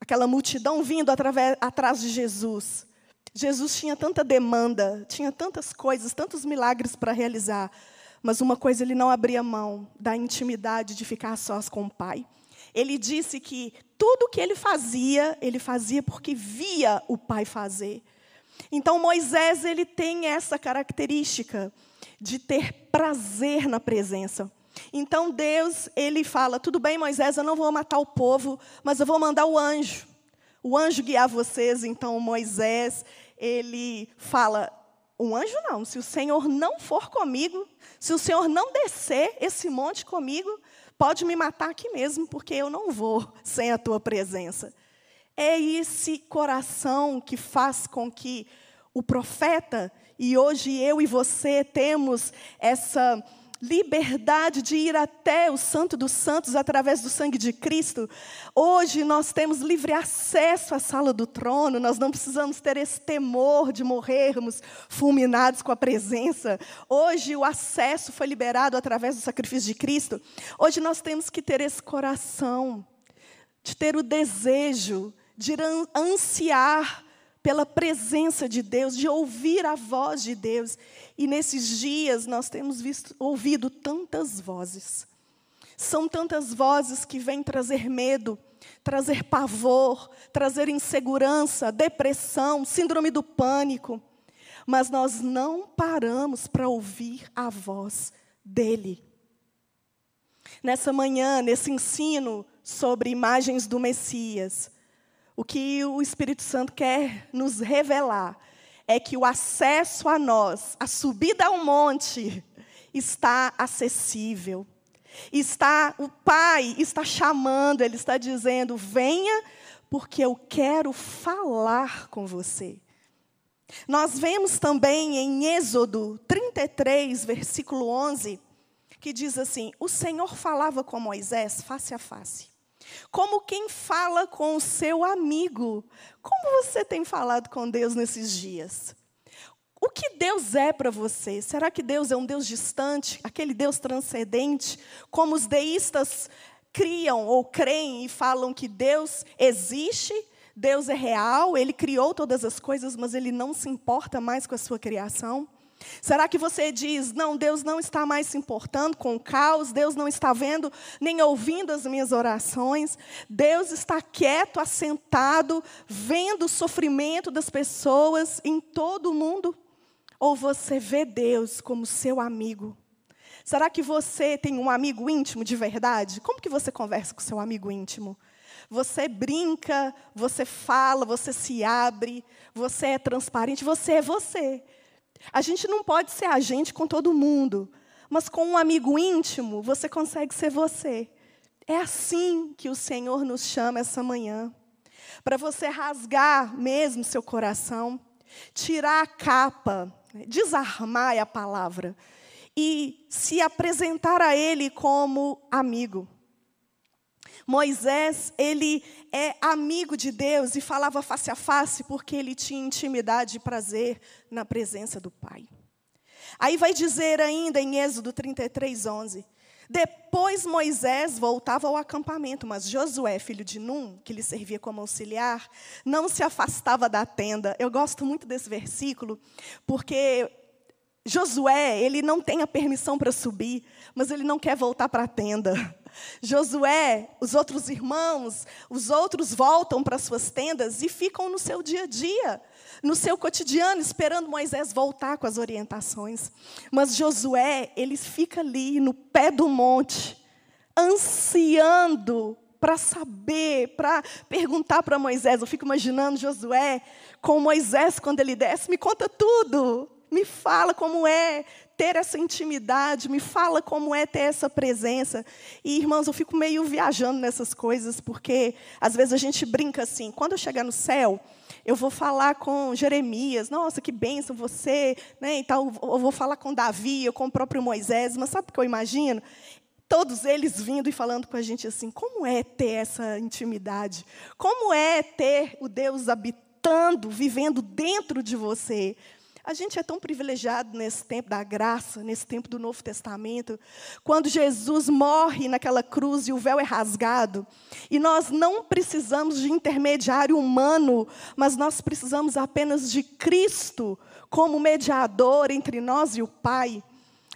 Aquela 0.00 0.26
multidão 0.26 0.82
vindo 0.82 1.10
através, 1.10 1.56
atrás 1.60 2.00
de 2.00 2.08
Jesus. 2.08 2.86
Jesus 3.34 3.76
tinha 3.76 3.96
tanta 3.96 4.22
demanda, 4.22 5.06
tinha 5.08 5.32
tantas 5.32 5.72
coisas, 5.72 6.12
tantos 6.12 6.44
milagres 6.44 6.94
para 6.94 7.12
realizar, 7.12 7.70
mas 8.22 8.40
uma 8.40 8.56
coisa 8.56 8.82
ele 8.82 8.94
não 8.94 9.10
abria 9.10 9.42
mão 9.42 9.88
da 9.98 10.16
intimidade 10.16 10.94
de 10.94 11.04
ficar 11.04 11.36
sós 11.36 11.68
com 11.68 11.84
o 11.84 11.90
Pai. 11.90 12.26
Ele 12.74 12.98
disse 12.98 13.40
que 13.40 13.72
tudo 13.98 14.28
que 14.28 14.40
ele 14.40 14.54
fazia, 14.54 15.36
ele 15.40 15.58
fazia 15.58 16.02
porque 16.02 16.34
via 16.34 17.02
o 17.08 17.16
Pai 17.16 17.44
fazer. 17.44 18.02
Então 18.70 18.98
Moisés 18.98 19.64
ele 19.64 19.84
tem 19.84 20.26
essa 20.26 20.58
característica 20.58 21.72
de 22.20 22.38
ter 22.38 22.81
prazer 22.92 23.66
na 23.66 23.80
presença. 23.80 24.52
Então 24.92 25.30
Deus 25.30 25.88
ele 25.96 26.22
fala: 26.22 26.60
tudo 26.60 26.78
bem, 26.78 26.98
Moisés, 26.98 27.36
eu 27.36 27.42
não 27.42 27.56
vou 27.56 27.72
matar 27.72 27.98
o 27.98 28.06
povo, 28.06 28.60
mas 28.84 29.00
eu 29.00 29.06
vou 29.06 29.18
mandar 29.18 29.46
o 29.46 29.58
anjo. 29.58 30.06
O 30.62 30.76
anjo 30.76 31.02
guiar 31.02 31.28
vocês. 31.28 31.82
Então 31.82 32.20
Moisés 32.20 33.04
ele 33.38 34.08
fala: 34.16 34.70
um 35.18 35.34
anjo 35.34 35.56
não. 35.64 35.84
Se 35.84 35.98
o 35.98 36.02
Senhor 36.02 36.46
não 36.46 36.78
for 36.78 37.10
comigo, 37.10 37.66
se 37.98 38.12
o 38.12 38.18
Senhor 38.18 38.48
não 38.48 38.72
descer 38.72 39.36
esse 39.40 39.68
monte 39.70 40.04
comigo, 40.04 40.60
pode 40.98 41.24
me 41.24 41.34
matar 41.34 41.70
aqui 41.70 41.88
mesmo, 41.90 42.28
porque 42.28 42.54
eu 42.54 42.70
não 42.70 42.90
vou 42.90 43.26
sem 43.42 43.72
a 43.72 43.78
tua 43.78 43.98
presença. 43.98 44.72
É 45.36 45.58
esse 45.58 46.18
coração 46.18 47.20
que 47.20 47.36
faz 47.36 47.86
com 47.86 48.10
que 48.10 48.46
o 48.92 49.02
profeta, 49.02 49.90
e 50.22 50.38
hoje 50.38 50.72
eu 50.78 51.02
e 51.02 51.06
você 51.06 51.64
temos 51.64 52.32
essa 52.60 53.20
liberdade 53.60 54.62
de 54.62 54.76
ir 54.76 54.94
até 54.94 55.50
o 55.50 55.56
Santo 55.56 55.96
dos 55.96 56.12
Santos 56.12 56.54
através 56.54 57.00
do 57.00 57.08
sangue 57.08 57.36
de 57.36 57.52
Cristo. 57.52 58.08
Hoje 58.54 59.02
nós 59.02 59.32
temos 59.32 59.58
livre 59.58 59.92
acesso 59.92 60.76
à 60.76 60.78
sala 60.78 61.12
do 61.12 61.26
trono, 61.26 61.80
nós 61.80 61.98
não 61.98 62.08
precisamos 62.08 62.60
ter 62.60 62.76
esse 62.76 63.00
temor 63.00 63.72
de 63.72 63.82
morrermos 63.82 64.62
fulminados 64.88 65.60
com 65.60 65.72
a 65.72 65.76
presença. 65.76 66.56
Hoje 66.88 67.34
o 67.34 67.42
acesso 67.42 68.12
foi 68.12 68.28
liberado 68.28 68.76
através 68.76 69.16
do 69.16 69.22
sacrifício 69.22 69.66
de 69.66 69.74
Cristo. 69.74 70.20
Hoje 70.56 70.78
nós 70.78 71.00
temos 71.00 71.28
que 71.28 71.42
ter 71.42 71.60
esse 71.60 71.82
coração, 71.82 72.86
de 73.64 73.76
ter 73.76 73.96
o 73.96 74.04
desejo 74.04 75.12
de 75.36 75.56
ansiar 75.96 77.04
pela 77.42 77.66
presença 77.66 78.48
de 78.48 78.62
Deus, 78.62 78.96
de 78.96 79.08
ouvir 79.08 79.66
a 79.66 79.74
voz 79.74 80.22
de 80.22 80.34
Deus. 80.34 80.78
E 81.18 81.26
nesses 81.26 81.78
dias 81.78 82.26
nós 82.26 82.48
temos 82.48 82.80
visto, 82.80 83.14
ouvido 83.18 83.68
tantas 83.68 84.40
vozes. 84.40 85.06
São 85.76 86.08
tantas 86.08 86.54
vozes 86.54 87.04
que 87.04 87.18
vêm 87.18 87.42
trazer 87.42 87.90
medo, 87.90 88.38
trazer 88.84 89.24
pavor, 89.24 90.08
trazer 90.32 90.68
insegurança, 90.68 91.72
depressão, 91.72 92.64
síndrome 92.64 93.10
do 93.10 93.22
pânico. 93.22 94.00
Mas 94.64 94.88
nós 94.88 95.20
não 95.20 95.66
paramos 95.66 96.46
para 96.46 96.68
ouvir 96.68 97.30
a 97.34 97.50
voz 97.50 98.12
dele. 98.44 99.02
Nessa 100.62 100.92
manhã, 100.92 101.42
nesse 101.42 101.72
ensino 101.72 102.46
sobre 102.62 103.10
imagens 103.10 103.66
do 103.66 103.80
Messias, 103.80 104.70
o 105.42 105.44
que 105.44 105.84
o 105.84 106.00
Espírito 106.00 106.40
Santo 106.40 106.72
quer 106.72 107.28
nos 107.32 107.58
revelar 107.58 108.38
é 108.86 109.00
que 109.00 109.16
o 109.16 109.24
acesso 109.24 110.08
a 110.08 110.16
nós, 110.16 110.76
a 110.78 110.86
subida 110.86 111.46
ao 111.46 111.64
monte, 111.64 112.44
está 112.94 113.52
acessível. 113.58 114.64
Está 115.32 115.96
o 115.98 116.08
Pai 116.08 116.76
está 116.78 117.02
chamando, 117.02 117.80
ele 117.80 117.96
está 117.96 118.18
dizendo: 118.18 118.76
"Venha, 118.76 119.42
porque 119.90 120.24
eu 120.24 120.36
quero 120.36 120.92
falar 120.92 122.06
com 122.06 122.24
você". 122.24 122.80
Nós 123.88 124.20
vemos 124.20 124.60
também 124.60 125.16
em 125.16 125.56
Êxodo 125.56 126.20
33, 126.28 127.24
versículo 127.24 127.88
11, 127.88 128.40
que 129.00 129.12
diz 129.12 129.36
assim: 129.36 129.72
"O 129.80 129.88
Senhor 129.88 130.36
falava 130.36 130.84
com 130.84 131.00
Moisés 131.00 131.62
face 131.62 131.92
a 131.92 131.98
face 131.98 132.51
como 133.10 133.40
quem 133.40 133.68
fala 133.68 134.26
com 134.26 134.56
o 134.56 134.60
seu 134.60 135.04
amigo. 135.04 135.84
Como 136.20 136.62
você 136.62 136.84
tem 136.84 137.04
falado 137.04 137.48
com 137.48 137.68
Deus 137.68 137.94
nesses 137.94 138.32
dias? 138.32 138.94
O 139.80 139.88
que 139.88 140.10
Deus 140.10 140.54
é 140.54 140.72
para 140.72 140.90
você? 140.90 141.42
Será 141.42 141.68
que 141.68 141.82
Deus 141.82 142.12
é 142.12 142.16
um 142.16 142.24
Deus 142.24 142.46
distante, 142.46 143.18
aquele 143.24 143.52
Deus 143.52 143.80
transcendente, 143.80 144.78
como 145.10 145.34
os 145.34 145.46
deístas 145.46 146.30
criam 146.72 147.26
ou 147.26 147.44
creem 147.44 148.04
e 148.04 148.08
falam 148.08 148.54
que 148.54 148.68
Deus 148.68 149.24
existe, 149.36 150.14
Deus 150.54 150.88
é 150.88 150.94
real, 150.94 151.56
ele 151.56 151.72
criou 151.72 152.14
todas 152.14 152.44
as 152.44 152.60
coisas, 152.60 152.96
mas 152.96 153.12
ele 153.12 153.32
não 153.32 153.52
se 153.52 153.68
importa 153.68 154.20
mais 154.20 154.46
com 154.46 154.54
a 154.54 154.58
sua 154.58 154.78
criação? 154.78 155.48
Será 156.00 156.28
que 156.28 156.38
você 156.38 156.72
diz, 156.72 157.12
não, 157.12 157.36
Deus 157.36 157.62
não 157.62 157.78
está 157.78 158.04
mais 158.04 158.26
se 158.26 158.38
importando 158.38 158.96
com 158.96 159.16
o 159.16 159.20
caos, 159.20 159.72
Deus 159.72 159.94
não 159.94 160.08
está 160.08 160.32
vendo 160.32 160.72
nem 161.00 161.20
ouvindo 161.22 161.70
as 161.72 161.84
minhas 161.86 162.12
orações, 162.12 162.98
Deus 163.28 163.70
está 163.70 164.00
quieto, 164.00 164.60
assentado, 164.60 165.62
vendo 165.86 166.46
o 166.46 166.48
sofrimento 166.48 167.30
das 167.30 167.50
pessoas 167.50 168.40
em 168.44 168.60
todo 168.60 169.10
o 169.10 169.14
mundo? 169.14 169.56
Ou 170.18 170.36
você 170.36 170.78
vê 170.78 171.04
Deus 171.04 171.60
como 171.60 171.84
seu 171.84 172.20
amigo? 172.20 172.76
Será 173.44 173.68
que 173.68 173.82
você 173.82 174.38
tem 174.38 174.58
um 174.58 174.70
amigo 174.70 175.10
íntimo 175.10 175.42
de 175.42 175.56
verdade? 175.56 176.20
Como 176.20 176.40
que 176.40 176.48
você 176.48 176.70
conversa 176.70 177.12
com 177.12 177.20
seu 177.20 177.40
amigo 177.40 177.70
íntimo? 177.70 178.16
Você 178.70 179.08
brinca, 179.08 179.94
você 180.14 180.44
fala, 180.44 181.04
você 181.04 181.32
se 181.32 181.64
abre, 181.64 182.24
você 182.54 182.86
é 182.86 182.98
transparente, 182.98 183.64
você 183.64 183.94
é 183.94 184.02
você. 184.02 184.62
A 185.30 185.40
gente 185.40 185.68
não 185.68 185.84
pode 185.84 186.10
ser 186.10 186.24
agente 186.24 186.72
com 186.72 186.86
todo 186.86 187.12
mundo, 187.12 187.70
mas 188.08 188.28
com 188.28 188.46
um 188.46 188.56
amigo 188.56 188.98
íntimo, 188.98 189.62
você 189.62 189.88
consegue 189.88 190.34
ser 190.34 190.50
você. 190.50 191.08
É 191.66 191.76
assim 191.76 192.54
que 192.56 192.68
o 192.68 192.74
Senhor 192.74 193.24
nos 193.24 193.42
chama 193.42 193.80
essa 193.80 194.02
manhã. 194.02 194.52
Para 195.22 195.36
você 195.36 195.68
rasgar 195.68 196.56
mesmo 196.56 197.04
seu 197.04 197.22
coração, 197.22 198.00
tirar 198.52 199.02
a 199.02 199.06
capa, 199.06 199.92
desarmar 200.26 201.18
a 201.18 201.26
palavra 201.26 201.96
e 202.56 203.06
se 203.08 203.40
apresentar 203.40 204.20
a 204.20 204.36
Ele 204.36 204.68
como 204.70 205.40
amigo. 205.50 206.08
Moisés, 207.46 208.32
ele 208.38 208.82
é 209.12 209.34
amigo 209.40 209.96
de 209.96 210.10
Deus 210.10 210.54
e 210.54 210.60
falava 210.60 211.02
face 211.02 211.30
a 211.30 211.34
face 211.34 211.84
porque 211.84 212.16
ele 212.16 212.34
tinha 212.34 212.64
intimidade 212.64 213.36
e 213.36 213.40
prazer 213.40 214.00
na 214.30 214.44
presença 214.44 215.00
do 215.00 215.10
Pai. 215.10 215.48
Aí 216.38 216.56
vai 216.56 216.72
dizer 216.72 217.20
ainda 217.20 217.60
em 217.60 217.78
Êxodo 217.80 218.12
33, 218.12 218.86
11. 218.86 219.26
Depois 219.68 220.44
Moisés 220.44 221.18
voltava 221.18 221.66
ao 221.66 221.76
acampamento, 221.76 222.46
mas 222.46 222.68
Josué, 222.68 223.18
filho 223.18 223.44
de 223.44 223.58
Num, 223.58 223.96
que 224.04 224.12
lhe 224.12 224.22
servia 224.22 224.58
como 224.58 224.80
auxiliar, 224.80 225.48
não 225.84 226.08
se 226.08 226.22
afastava 226.22 226.88
da 226.88 227.06
tenda. 227.06 227.56
Eu 227.58 227.70
gosto 227.70 228.04
muito 228.04 228.26
desse 228.26 228.50
versículo, 228.50 229.18
porque 229.66 230.30
Josué, 231.04 231.80
ele 231.80 232.02
não 232.02 232.20
tem 232.20 232.42
a 232.42 232.46
permissão 232.46 232.96
para 232.96 233.10
subir, 233.10 233.64
mas 233.94 234.10
ele 234.10 234.22
não 234.22 234.38
quer 234.38 234.56
voltar 234.56 234.88
para 234.88 235.04
a 235.04 235.08
tenda. 235.08 235.52
Josué, 236.22 237.10
os 237.20 237.34
outros 237.34 237.68
irmãos, 237.68 238.46
os 238.70 238.90
outros 238.90 239.34
voltam 239.34 239.82
para 239.82 239.98
suas 239.98 240.30
tendas 240.30 240.82
e 240.82 240.88
ficam 240.88 241.28
no 241.28 241.38
seu 241.38 241.62
dia 241.62 241.84
a 241.84 241.86
dia, 241.86 242.40
no 242.82 242.94
seu 242.94 243.16
cotidiano, 243.18 243.80
esperando 243.80 244.28
Moisés 244.28 244.72
voltar 244.72 245.18
com 245.18 245.26
as 245.26 245.38
orientações. 245.38 246.30
Mas 246.70 246.96
Josué, 246.96 247.70
ele 247.76 247.96
fica 247.96 248.40
ali 248.40 248.80
no 248.80 248.94
pé 248.94 249.30
do 249.30 249.48
monte, 249.48 250.16
ansiando 250.76 252.36
para 252.62 252.78
saber, 252.78 253.74
para 253.76 254.02
perguntar 254.28 254.84
para 254.84 254.98
Moisés. 254.98 255.40
Eu 255.40 255.46
fico 255.46 255.64
imaginando 255.64 256.16
Josué 256.16 256.80
com 257.20 257.40
Moisés 257.40 257.98
quando 257.98 258.20
ele 258.20 258.36
desce, 258.36 258.70
me 258.70 258.78
conta 258.78 259.08
tudo. 259.08 259.90
Me 260.08 260.24
fala 260.24 260.74
como 260.74 261.06
é 261.06 261.44
ter 261.76 261.96
essa 261.96 262.18
intimidade, 262.18 263.08
me 263.08 263.20
fala 263.20 263.60
como 263.62 263.94
é 263.94 264.06
ter 264.06 264.20
essa 264.20 264.48
presença. 264.48 265.24
E, 265.64 265.78
irmãos, 265.78 266.06
eu 266.06 266.12
fico 266.12 266.36
meio 266.36 266.64
viajando 266.64 267.18
nessas 267.18 267.54
coisas, 267.54 268.00
porque 268.00 268.54
às 268.80 268.94
vezes 268.94 269.12
a 269.12 269.16
gente 269.16 269.44
brinca 269.44 269.82
assim: 269.82 270.10
quando 270.10 270.32
eu 270.32 270.38
chegar 270.38 270.64
no 270.64 270.72
céu, 270.72 271.20
eu 271.64 271.76
vou 271.76 271.90
falar 271.90 272.34
com 272.36 272.74
Jeremias, 272.74 273.50
nossa, 273.50 273.80
que 273.80 273.92
bênção 273.92 274.34
você, 274.34 274.96
né? 275.20 275.38
E 275.38 275.44
tal, 275.44 275.66
eu 275.82 275.98
vou 275.98 276.12
falar 276.12 276.36
com 276.36 276.52
Davi, 276.52 277.06
ou 277.06 277.12
com 277.12 277.26
o 277.26 277.30
próprio 277.30 277.62
Moisés, 277.62 278.16
mas 278.16 278.30
sabe 278.30 278.48
o 278.48 278.52
que 278.52 278.60
eu 278.60 278.64
imagino? 278.64 279.22
Todos 279.88 280.24
eles 280.24 280.60
vindo 280.60 280.88
e 280.88 280.92
falando 280.92 281.26
com 281.26 281.36
a 281.36 281.42
gente 281.42 281.66
assim: 281.66 281.90
como 281.90 282.26
é 282.26 282.42
ter 282.42 282.72
essa 282.72 283.18
intimidade? 283.18 284.04
Como 284.36 284.72
é 284.72 285.02
ter 285.02 285.56
o 285.60 285.68
Deus 285.68 286.08
habitando, 286.08 287.10
vivendo 287.10 287.62
dentro 287.62 288.22
de 288.22 288.34
você? 288.34 288.96
A 289.44 289.54
gente 289.54 289.76
é 289.76 289.82
tão 289.82 289.98
privilegiado 289.98 290.78
nesse 290.78 291.04
tempo 291.04 291.28
da 291.28 291.42
graça, 291.42 292.04
nesse 292.04 292.24
tempo 292.24 292.48
do 292.48 292.60
Novo 292.60 292.80
Testamento, 292.82 293.58
quando 294.04 294.28
Jesus 294.28 294.88
morre 294.88 295.48
naquela 295.48 295.82
cruz 295.82 296.28
e 296.28 296.32
o 296.32 296.38
véu 296.38 296.60
é 296.60 296.62
rasgado, 296.62 297.44
e 297.90 297.98
nós 297.98 298.30
não 298.30 298.62
precisamos 298.62 299.40
de 299.40 299.50
intermediário 299.50 300.38
humano, 300.38 301.08
mas 301.34 301.56
nós 301.56 301.80
precisamos 301.80 302.36
apenas 302.36 302.92
de 302.92 303.02
Cristo 303.02 303.98
como 304.30 304.60
mediador 304.60 305.50
entre 305.50 305.80
nós 305.80 306.16
e 306.16 306.22
o 306.22 306.28
Pai. 306.28 306.80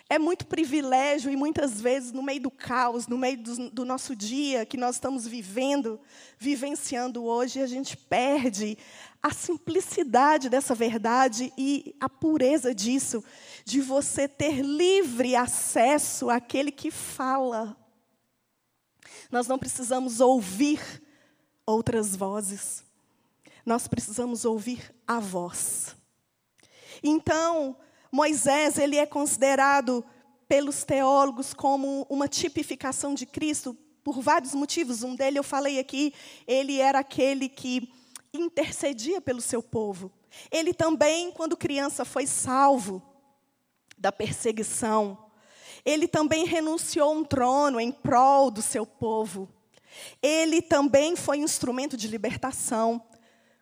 É 0.08 0.20
muito 0.20 0.46
privilégio 0.46 1.32
e 1.32 1.36
muitas 1.36 1.80
vezes 1.80 2.12
no 2.12 2.22
meio 2.22 2.40
do 2.40 2.50
caos, 2.50 3.08
no 3.08 3.18
meio 3.18 3.38
do, 3.38 3.70
do, 3.70 3.84
nosso 3.84 4.14
dia 4.14 4.64
que 4.64 4.76
nós 4.76 4.94
estamos 4.94 5.26
vivendo, 5.26 5.98
vivenciando 6.38 7.24
hoje, 7.24 7.60
a 7.60 7.66
gente 7.66 7.96
perde 7.96 8.78
a 9.26 9.30
simplicidade 9.32 10.48
dessa 10.48 10.72
verdade 10.72 11.52
e 11.58 11.96
a 11.98 12.08
pureza 12.08 12.72
disso, 12.72 13.24
de 13.64 13.80
você 13.80 14.28
ter 14.28 14.62
livre 14.62 15.34
acesso 15.34 16.30
àquele 16.30 16.70
que 16.70 16.92
fala. 16.92 17.76
Nós 19.28 19.48
não 19.48 19.58
precisamos 19.58 20.20
ouvir 20.20 20.80
outras 21.66 22.14
vozes, 22.14 22.84
nós 23.64 23.88
precisamos 23.88 24.44
ouvir 24.44 24.94
a 25.04 25.18
voz. 25.18 25.96
Então, 27.02 27.76
Moisés, 28.12 28.78
ele 28.78 28.96
é 28.96 29.06
considerado 29.06 30.04
pelos 30.46 30.84
teólogos 30.84 31.52
como 31.52 32.06
uma 32.08 32.28
tipificação 32.28 33.12
de 33.12 33.26
Cristo 33.26 33.76
por 34.04 34.20
vários 34.20 34.54
motivos. 34.54 35.02
Um 35.02 35.16
dele 35.16 35.36
eu 35.36 35.42
falei 35.42 35.80
aqui, 35.80 36.14
ele 36.46 36.78
era 36.78 37.00
aquele 37.00 37.48
que 37.48 37.92
intercedia 38.36 39.20
pelo 39.20 39.40
seu 39.40 39.62
povo. 39.62 40.12
Ele 40.50 40.72
também, 40.72 41.30
quando 41.32 41.56
criança, 41.56 42.04
foi 42.04 42.26
salvo 42.26 43.02
da 43.96 44.12
perseguição. 44.12 45.18
Ele 45.84 46.06
também 46.06 46.44
renunciou 46.44 47.14
um 47.14 47.24
trono 47.24 47.80
em 47.80 47.90
prol 47.90 48.50
do 48.50 48.62
seu 48.62 48.84
povo. 48.84 49.48
Ele 50.22 50.60
também 50.60 51.16
foi 51.16 51.38
instrumento 51.38 51.96
de 51.96 52.08
libertação 52.08 53.02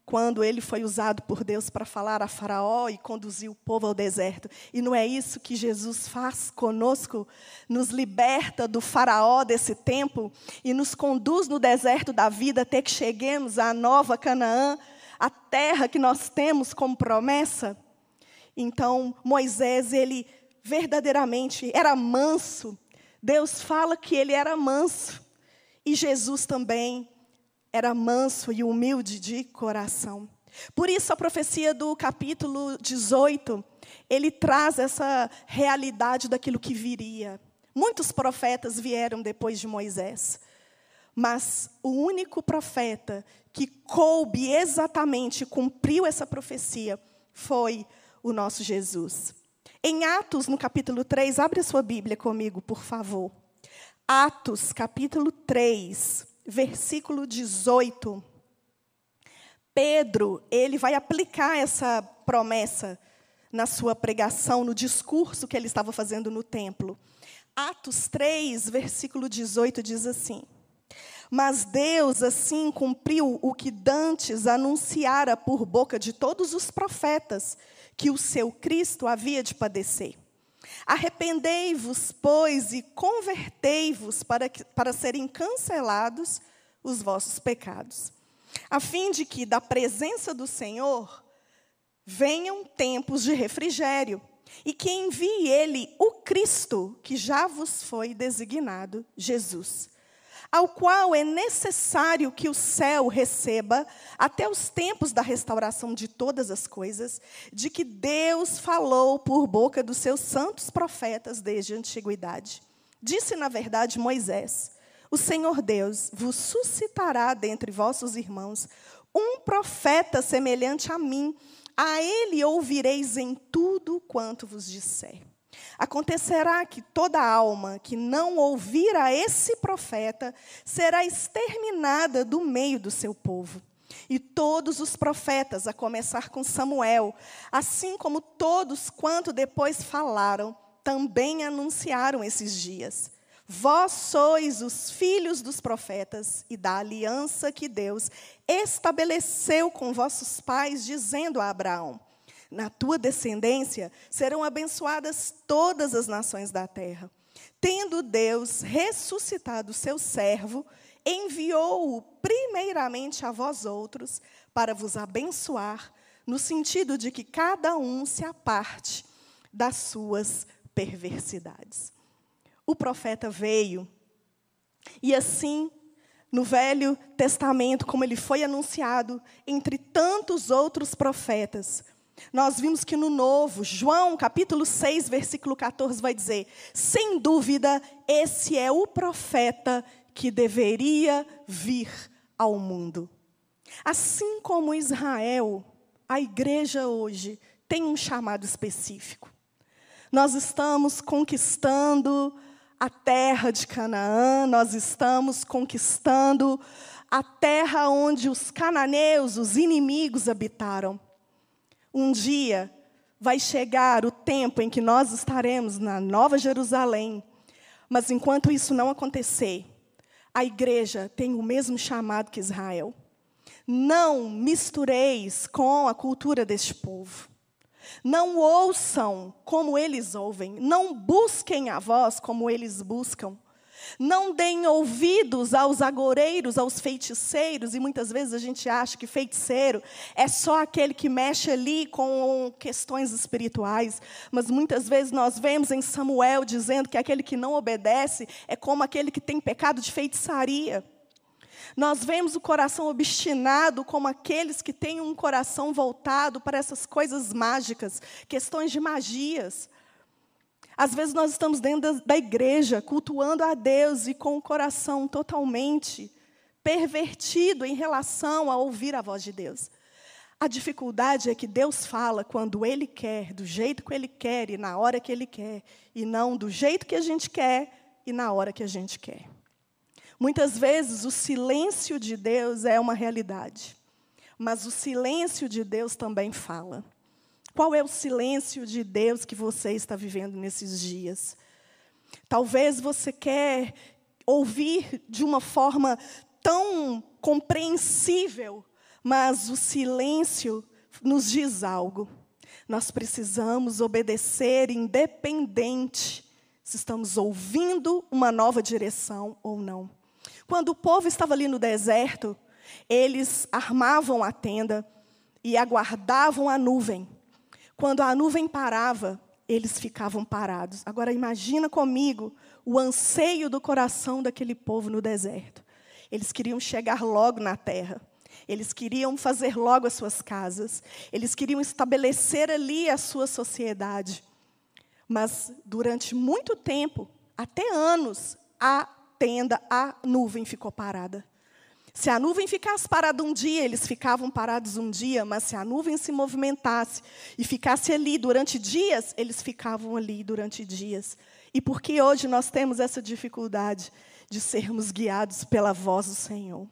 quando 0.07 0.45
ele 0.45 0.61
foi 0.61 0.85
usado 0.85 1.23
por 1.23 1.43
Deus 1.43 1.71
para 1.71 1.87
falar 1.87 2.23
a 2.23 2.29
Faraó 2.29 2.89
e 2.89 2.99
conduzir 2.99 3.51
o 3.51 3.55
povo 3.55 3.87
ao 3.87 3.95
deserto. 3.95 4.49
E 4.73 4.83
não 4.83 4.95
é 4.95 5.07
isso 5.07 5.41
que 5.41 5.57
Jesus 5.57 6.07
faz 6.07 6.51
conosco? 6.51 7.27
Nos 7.69 7.89
liberta 7.89 8.69
do 8.69 8.81
Faraó 8.81 9.45
desse 9.45 9.75
tempo 9.75 10.31
e 10.63 10.75
nos 10.75 10.95
conduz 10.95 11.49
no 11.49 11.59
deserto 11.59 12.13
da 12.13 12.29
vida 12.29 12.63
até 12.63 12.83
que 12.83 12.91
cheguemos 12.91 13.59
à 13.59 13.73
nova 13.73 14.19
Canaã, 14.19 14.79
a 15.19 15.31
terra 15.31 15.89
que 15.89 15.99
nós 15.99 16.29
temos 16.29 16.75
como 16.75 16.97
promessa. 16.97 17.77
Então, 18.57 19.15
Moisés, 19.25 19.93
ele 19.93 20.27
verdadeiramente 20.63 21.71
era 21.75 21.97
manso. 21.97 22.79
Deus 23.23 23.63
fala 23.63 23.97
que 23.97 24.15
ele 24.15 24.33
era 24.33 24.55
manso. 24.55 25.25
E 25.85 25.95
Jesus 25.95 26.45
também 26.45 27.09
era 27.75 27.93
manso 27.93 28.53
e 28.53 28.63
humilde 28.63 29.19
de 29.19 29.43
coração. 29.43 30.29
Por 30.77 30.89
isso, 30.89 31.13
a 31.13 31.17
profecia 31.17 31.75
do 31.75 31.97
capítulo 31.97 32.79
18, 32.81 33.65
ele 34.09 34.31
traz 34.31 34.79
essa 34.79 35.29
realidade 35.45 36.29
daquilo 36.29 36.61
que 36.61 36.73
viria. 36.73 37.41
Muitos 37.75 38.13
profetas 38.13 38.79
vieram 38.79 39.21
depois 39.21 39.59
de 39.59 39.67
Moisés, 39.67 40.39
mas 41.17 41.69
o 41.83 41.91
único 41.91 42.41
profeta 42.41 43.25
que 43.53 43.67
coube 43.67 44.53
exatamente, 44.53 45.45
cumpriu 45.45 46.07
essa 46.07 46.25
profecia, 46.25 46.97
foi 47.33 47.85
o 48.23 48.33
nosso 48.33 48.63
Jesus. 48.63 49.35
Em 49.83 50.05
Atos, 50.05 50.47
no 50.47 50.57
capítulo 50.57 51.05
3, 51.05 51.41
abre 51.41 51.59
a 51.59 51.65
sua 51.65 51.83
Bíblia 51.83 52.17
comigo, 52.17 52.63
por 52.63 52.85
favor. 52.85 53.33
Atos, 54.07 54.73
capítulo 54.73 55.33
3 55.33 56.34
versículo 56.47 57.27
18. 57.27 58.23
Pedro, 59.75 60.43
ele 60.51 60.79
vai 60.79 60.95
aplicar 60.95 61.57
essa 61.57 62.03
promessa 62.03 62.99
na 63.51 63.67
sua 63.67 63.95
pregação, 63.95 64.65
no 64.65 64.75
discurso 64.75 65.47
que 65.49 65.57
ele 65.57 65.67
estava 65.67 65.93
fazendo 65.93 66.31
no 66.31 66.43
templo. 66.43 66.99
Atos 67.57 68.09
3, 68.09 68.69
versículo 68.69 69.29
18 69.29 69.83
diz 69.83 70.07
assim: 70.07 70.43
Mas 71.31 71.65
Deus 71.65 72.23
assim 72.23 72.71
cumpriu 72.71 73.39
o 73.41 73.55
que 73.55 73.71
dantes 73.71 74.47
anunciara 74.47 75.37
por 75.37 75.65
boca 75.65 75.99
de 75.99 76.13
todos 76.13 76.53
os 76.53 76.71
profetas, 76.71 77.57
que 77.97 78.11
o 78.11 78.19
seu 78.19 78.51
Cristo 78.51 79.07
havia 79.07 79.43
de 79.43 79.55
padecer. 79.55 80.17
Arrependei-vos, 80.87 82.13
pois, 82.13 82.73
e 82.73 82.83
convertei-vos 82.83 84.23
para, 84.23 84.49
para 84.75 84.93
serem 84.93 85.27
cancelados 85.27 86.41
os 86.83 87.03
vossos 87.03 87.39
pecados, 87.39 88.13
a 88.69 88.79
fim 88.79 89.11
de 89.11 89.25
que 89.25 89.47
da 89.47 89.61
presença 89.61 90.35
do 90.35 90.47
Senhor 90.47 91.25
venham 92.05 92.65
tempos 92.65 93.23
de 93.23 93.33
refrigério, 93.33 94.21
e 94.65 94.75
que 94.75 94.91
envie 94.91 95.49
ele 95.49 95.95
o 95.99 96.13
Cristo, 96.13 96.99
que 97.03 97.17
já 97.17 97.47
vos 97.47 97.83
foi 97.83 98.13
designado, 98.13 99.05
Jesus 99.17 99.94
ao 100.51 100.69
qual 100.69 101.15
é 101.15 101.25
necessário 101.25 102.31
que 102.31 102.49
o 102.49 102.55
céu 102.55 103.09
receba, 103.09 103.87
até 104.19 104.49
os 104.49 104.69
tempos 104.69 105.13
da 105.13 105.23
restauração 105.23 105.95
de 105.95 106.09
todas 106.09 106.51
as 106.51 106.67
coisas, 106.67 107.21
de 107.53 107.69
que 107.69 107.85
Deus 107.85 108.59
falou 108.59 109.19
por 109.19 109.47
boca 109.47 109.83
dos 109.83 109.97
seus 109.97 110.21
santos 110.21 110.71
profetas 110.71 111.41
desde 111.41 111.75
a 111.75 111.79
antiguidade. 111.79 112.63
Disse, 113.03 113.37
na 113.37 113.49
verdade, 113.49 113.99
Moisés: 113.99 114.71
O 115.11 115.17
Senhor 115.17 115.61
Deus 115.61 116.11
vos 116.13 116.37
suscitará 116.37 117.35
dentre 117.35 117.71
vossos 117.71 118.17
irmãos 118.17 118.69
um 119.15 119.41
profeta 119.41 120.21
semelhante 120.21 120.91
a 120.91 120.99
mim, 120.99 121.37
a 121.77 122.03
ele 122.03 122.45
ouvireis 122.45 123.17
em 123.17 123.35
tudo 123.35 124.01
quanto 124.01 124.47
vos 124.47 124.67
disser. 124.67 125.21
Acontecerá 125.79 126.65
que 126.65 126.83
toda 126.83 127.23
alma 127.23 127.79
que 127.79 127.97
não 127.97 128.37
ouvir 128.37 128.95
a 128.97 129.13
esse 129.13 129.57
profeta 129.57 130.35
será 130.65 131.05
exterminada 131.05 132.25
do 132.25 132.41
meio 132.41 132.79
do 132.79 132.91
seu 132.91 133.15
povo. 133.15 133.61
E 134.09 134.19
todos 134.19 134.81
os 134.81 134.97
profetas, 134.97 135.67
a 135.67 135.73
começar 135.73 136.29
com 136.29 136.43
Samuel, 136.43 137.15
assim 137.51 137.97
como 137.97 138.21
todos 138.21 138.91
quanto 138.91 139.33
depois 139.33 139.83
falaram, 139.83 140.57
também 140.83 141.45
anunciaram 141.45 142.23
esses 142.23 142.61
dias. 142.61 143.11
Vós 143.47 143.93
sois 143.93 144.63
os 144.63 144.91
filhos 144.91 145.43
dos 145.43 145.61
profetas 145.61 146.47
e 146.49 146.57
da 146.57 146.79
aliança 146.79 147.53
que 147.53 147.69
Deus 147.69 148.11
estabeleceu 148.49 149.71
com 149.71 149.93
vossos 149.93 150.41
pais, 150.41 150.85
dizendo 150.85 151.41
a 151.41 151.51
Abraão: 151.51 152.01
Na 152.51 152.71
tua 152.71 152.99
descendência 152.99 153.91
serão 154.11 154.43
abençoadas 154.43 155.35
todas 155.47 155.95
as 155.95 156.07
nações 156.07 156.51
da 156.51 156.67
terra. 156.67 157.11
Tendo 157.61 158.03
Deus 158.03 158.61
ressuscitado 158.61 159.73
seu 159.73 159.99
servo, 159.99 160.65
enviou-o 161.05 162.03
primeiramente 162.23 163.27
a 163.27 163.33
vós 163.33 163.65
outros 163.65 164.21
para 164.53 164.75
vos 164.75 164.97
abençoar, 164.97 165.93
no 166.27 166.39
sentido 166.39 166.97
de 166.97 167.11
que 167.11 167.25
cada 167.25 167.77
um 167.77 168.07
se 168.07 168.25
aparte 168.25 169.05
das 169.53 169.77
suas 169.77 170.47
perversidades 170.75 171.95
o 172.67 172.75
profeta 172.75 173.31
veio. 173.31 173.87
E 175.03 175.15
assim, 175.15 175.71
no 176.31 176.45
Velho 176.45 176.97
Testamento, 177.17 177.87
como 177.87 178.05
ele 178.05 178.17
foi 178.17 178.43
anunciado, 178.43 179.23
entre 179.47 179.79
tantos 179.79 180.51
outros 180.51 180.95
profetas, 180.95 181.85
nós 182.33 182.61
vimos 182.61 182.85
que 182.85 182.97
no 182.97 183.11
Novo, 183.11 183.65
João 183.65 184.17
capítulo 184.17 184.65
6, 184.65 185.09
versículo 185.09 185.57
14, 185.57 186.01
vai 186.01 186.15
dizer: 186.15 186.47
sem 186.73 187.19
dúvida, 187.19 187.81
esse 188.07 188.59
é 188.59 188.71
o 188.71 188.87
profeta 188.87 189.85
que 190.13 190.31
deveria 190.31 191.27
vir 191.47 191.91
ao 192.39 192.59
mundo. 192.59 193.09
Assim 193.85 194.41
como 194.41 194.75
Israel, 194.75 195.65
a 196.09 196.21
igreja 196.21 196.87
hoje 196.87 197.39
tem 197.69 197.83
um 197.83 197.97
chamado 197.97 198.45
específico. 198.45 199.33
Nós 200.13 200.35
estamos 200.35 201.01
conquistando 201.01 202.33
a 202.79 202.89
terra 202.89 203.51
de 203.51 203.67
Canaã, 203.67 204.47
nós 204.47 204.75
estamos 204.75 205.43
conquistando 205.43 206.61
a 207.11 207.23
terra 207.23 207.89
onde 207.89 208.29
os 208.29 208.51
cananeus, 208.51 209.37
os 209.37 209.57
inimigos, 209.57 210.29
habitaram. 210.29 211.01
Um 211.95 212.11
dia 212.11 212.69
vai 213.21 213.39
chegar 213.39 214.05
o 214.05 214.11
tempo 214.11 214.61
em 214.61 214.69
que 214.69 214.81
nós 214.81 215.13
estaremos 215.13 215.79
na 215.79 216.01
Nova 216.01 216.37
Jerusalém, 216.37 217.23
mas 217.89 218.11
enquanto 218.11 218.51
isso 218.51 218.75
não 218.75 218.91
acontecer, 218.91 219.65
a 220.35 220.45
igreja 220.45 221.09
tem 221.15 221.35
o 221.35 221.43
mesmo 221.43 221.79
chamado 221.79 222.33
que 222.33 222.41
Israel. 222.41 222.93
Não 223.65 224.29
mistureis 224.29 225.47
com 225.47 225.87
a 225.87 225.95
cultura 225.95 226.45
deste 226.45 226.75
povo. 226.75 227.29
Não 228.03 228.37
ouçam 228.39 229.33
como 229.45 229.79
eles 229.79 230.17
ouvem, 230.17 230.59
não 230.59 230.93
busquem 230.93 231.71
a 231.71 231.79
voz 231.79 232.19
como 232.19 232.51
eles 232.51 232.83
buscam. 232.83 233.39
Não 233.99 234.33
deem 234.33 234.67
ouvidos 234.67 235.55
aos 235.55 235.81
agoreiros, 235.81 236.59
aos 236.59 236.81
feiticeiros, 236.81 237.75
e 237.75 237.81
muitas 237.81 238.11
vezes 238.11 238.35
a 238.35 238.39
gente 238.39 238.69
acha 238.69 238.97
que 238.97 239.07
feiticeiro 239.07 239.83
é 240.15 240.29
só 240.29 240.63
aquele 240.63 240.95
que 240.95 241.09
mexe 241.09 241.51
ali 241.51 241.87
com 241.87 242.53
questões 242.59 243.13
espirituais, 243.13 244.01
mas 244.31 244.51
muitas 244.51 244.89
vezes 244.89 245.13
nós 245.13 245.39
vemos 245.39 245.71
em 245.71 245.83
Samuel 245.83 246.45
dizendo 246.45 246.89
que 246.89 246.99
aquele 246.99 247.23
que 247.23 247.37
não 247.37 247.55
obedece 247.55 248.29
é 248.49 248.57
como 248.57 248.83
aquele 248.83 249.11
que 249.11 249.21
tem 249.21 249.41
pecado 249.41 249.81
de 249.81 249.93
feitiçaria. 249.93 250.85
Nós 251.77 252.05
vemos 252.05 252.37
o 252.37 252.41
coração 252.41 252.87
obstinado 252.87 253.85
como 253.85 254.07
aqueles 254.07 254.63
que 254.63 254.73
têm 254.73 255.01
um 255.01 255.15
coração 255.15 255.73
voltado 255.73 256.41
para 256.41 256.59
essas 256.59 256.87
coisas 256.87 257.33
mágicas, 257.33 258.01
questões 258.29 258.71
de 258.71 258.79
magias. 258.79 259.69
Às 260.77 260.95
vezes 260.95 261.15
nós 261.15 261.31
estamos 261.31 261.61
dentro 261.61 262.01
da, 262.05 262.17
igreja, 262.17 262.83
cultuando 262.83 263.45
a 263.45 263.55
Deus 263.55 264.07
e 264.07 264.15
com 264.15 264.37
o 264.37 264.43
coração 264.43 265.07
totalmente 265.07 266.11
pervertido 266.63 267.65
em 267.65 267.75
relação 267.75 268.51
a 268.51 268.57
ouvir 268.57 268.95
a 268.95 269.03
voz 269.03 269.23
de 269.23 269.33
Deus. 269.33 269.71
A 270.41 270.49
dificuldade 270.49 271.31
é 271.31 271.35
que 271.35 271.47
Deus 271.47 271.87
fala 271.87 272.25
quando 272.25 272.67
Ele 272.67 272.87
quer, 272.87 273.33
do 273.33 273.47
jeito 273.47 273.85
que 273.85 273.95
Ele 273.95 274.09
quer 274.09 274.51
e 274.51 274.59
na 274.59 274.77
hora 274.77 274.99
que 274.99 275.13
Ele 275.13 275.27
quer, 275.27 275.63
e 275.95 276.05
não 276.05 276.37
do 276.37 276.51
jeito 276.51 276.87
que 276.87 276.97
a 276.97 277.01
gente 277.01 277.31
quer 277.31 278.01
e 278.05 278.13
na 278.13 278.33
hora 278.33 278.53
que 278.53 278.63
a 278.63 278.67
gente 278.67 278.99
quer. 278.99 279.29
Muitas 280.19 280.59
vezes 280.59 281.05
o 281.05 281.11
silêncio 281.11 282.01
de 282.01 282.17
Deus 282.17 282.65
é 282.65 282.81
uma 282.81 282.95
realidade, 282.95 283.77
mas 284.37 284.67
o 284.67 284.71
silêncio 284.71 285.49
de 285.49 285.63
Deus 285.63 285.95
também 285.95 286.33
fala. 286.33 286.85
Qual 287.55 287.73
é 287.73 287.83
o 287.85 287.89
silêncio 287.89 288.67
de 288.67 288.83
Deus 288.83 289.25
que 289.25 289.35
você 289.37 289.73
está 289.73 289.95
vivendo 289.95 290.35
nesses 290.35 290.81
dias? 290.81 291.37
Talvez 292.29 292.81
você 292.81 293.13
quer 293.13 293.75
ouvir 294.27 295.01
de 295.09 295.23
uma 295.23 295.41
forma 295.41 295.97
tão 296.43 297.01
compreensível, 297.21 298.65
mas 299.05 299.49
o 299.49 299.57
silêncio 299.57 300.65
nos 301.01 301.31
diz 301.31 301.63
algo. 301.63 302.09
Nós 302.69 302.91
precisamos 302.91 303.81
obedecer 303.81 304.69
independente 304.71 306.25
se 306.65 306.77
estamos 306.77 307.17
ouvindo 307.17 308.05
uma 308.11 308.33
nova 308.33 308.61
direção 308.61 309.37
ou 309.45 309.61
não. 309.61 309.89
Quando 310.49 310.71
o 310.71 310.75
povo 310.75 311.07
estava 311.07 311.35
ali 311.35 311.47
no 311.47 311.61
deserto, 311.61 312.37
eles 312.89 313.47
armavam 313.53 314.25
a 314.25 314.33
tenda 314.33 314.85
e 315.45 315.57
aguardavam 315.57 316.49
a 316.49 316.59
nuvem. 316.59 317.14
Quando 317.77 318.01
a 318.01 318.15
nuvem 318.15 318.47
parava, 318.47 319.21
eles 319.49 319.79
ficavam 319.79 320.25
parados. 320.25 320.83
Agora 320.87 321.13
imagina 321.13 321.69
comigo 321.69 322.35
o 322.65 322.79
anseio 322.79 323.51
do 323.51 323.61
coração 323.61 324.23
daquele 324.23 324.55
povo 324.55 324.89
no 324.89 325.03
deserto. 325.03 325.63
Eles 326.11 326.33
queriam 326.33 326.61
chegar 326.61 327.03
logo 327.03 327.41
na 327.41 327.57
terra. 327.57 328.01
Eles 328.47 328.73
queriam 328.73 329.17
fazer 329.17 329.57
logo 329.57 329.87
as 329.87 329.95
suas 329.95 330.23
casas. 330.23 330.83
Eles 331.13 331.35
queriam 331.35 331.61
estabelecer 331.61 332.51
ali 332.51 332.89
a 332.89 332.97
sua 332.97 333.27
sociedade. 333.27 334.23
Mas 335.09 335.53
durante 335.65 336.15
muito 336.15 336.57
tempo, 336.57 337.09
até 337.37 337.69
anos, 337.73 338.37
a 338.59 338.89
tenda, 339.19 339.61
a 339.71 339.95
nuvem 340.05 340.45
ficou 340.45 340.73
parada. 340.73 341.25
Se 341.97 342.11
a 342.11 342.19
nuvem 342.19 342.49
ficasse 342.49 342.89
parada 342.89 343.23
um 343.23 343.33
dia, 343.33 343.65
eles 343.65 343.87
ficavam 343.87 344.29
parados 344.29 344.77
um 344.77 344.91
dia, 344.91 345.25
mas 345.25 345.45
se 345.45 345.55
a 345.55 345.65
nuvem 345.65 345.97
se 345.97 346.11
movimentasse 346.11 347.01
e 347.39 347.45
ficasse 347.45 347.93
ali 347.93 348.19
durante 348.19 348.59
dias, 348.59 349.15
eles 349.17 349.41
ficavam 349.41 349.97
ali 349.97 350.25
durante 350.25 350.65
dias. 350.65 351.17
E 351.55 351.61
por 351.61 351.81
que 351.81 352.03
hoje 352.03 352.27
nós 352.27 352.51
temos 352.51 352.81
essa 352.81 353.01
dificuldade 353.01 353.93
de 354.29 354.41
sermos 354.41 354.91
guiados 354.91 355.45
pela 355.45 355.73
voz 355.73 356.07
do 356.07 356.17
Senhor? 356.17 356.67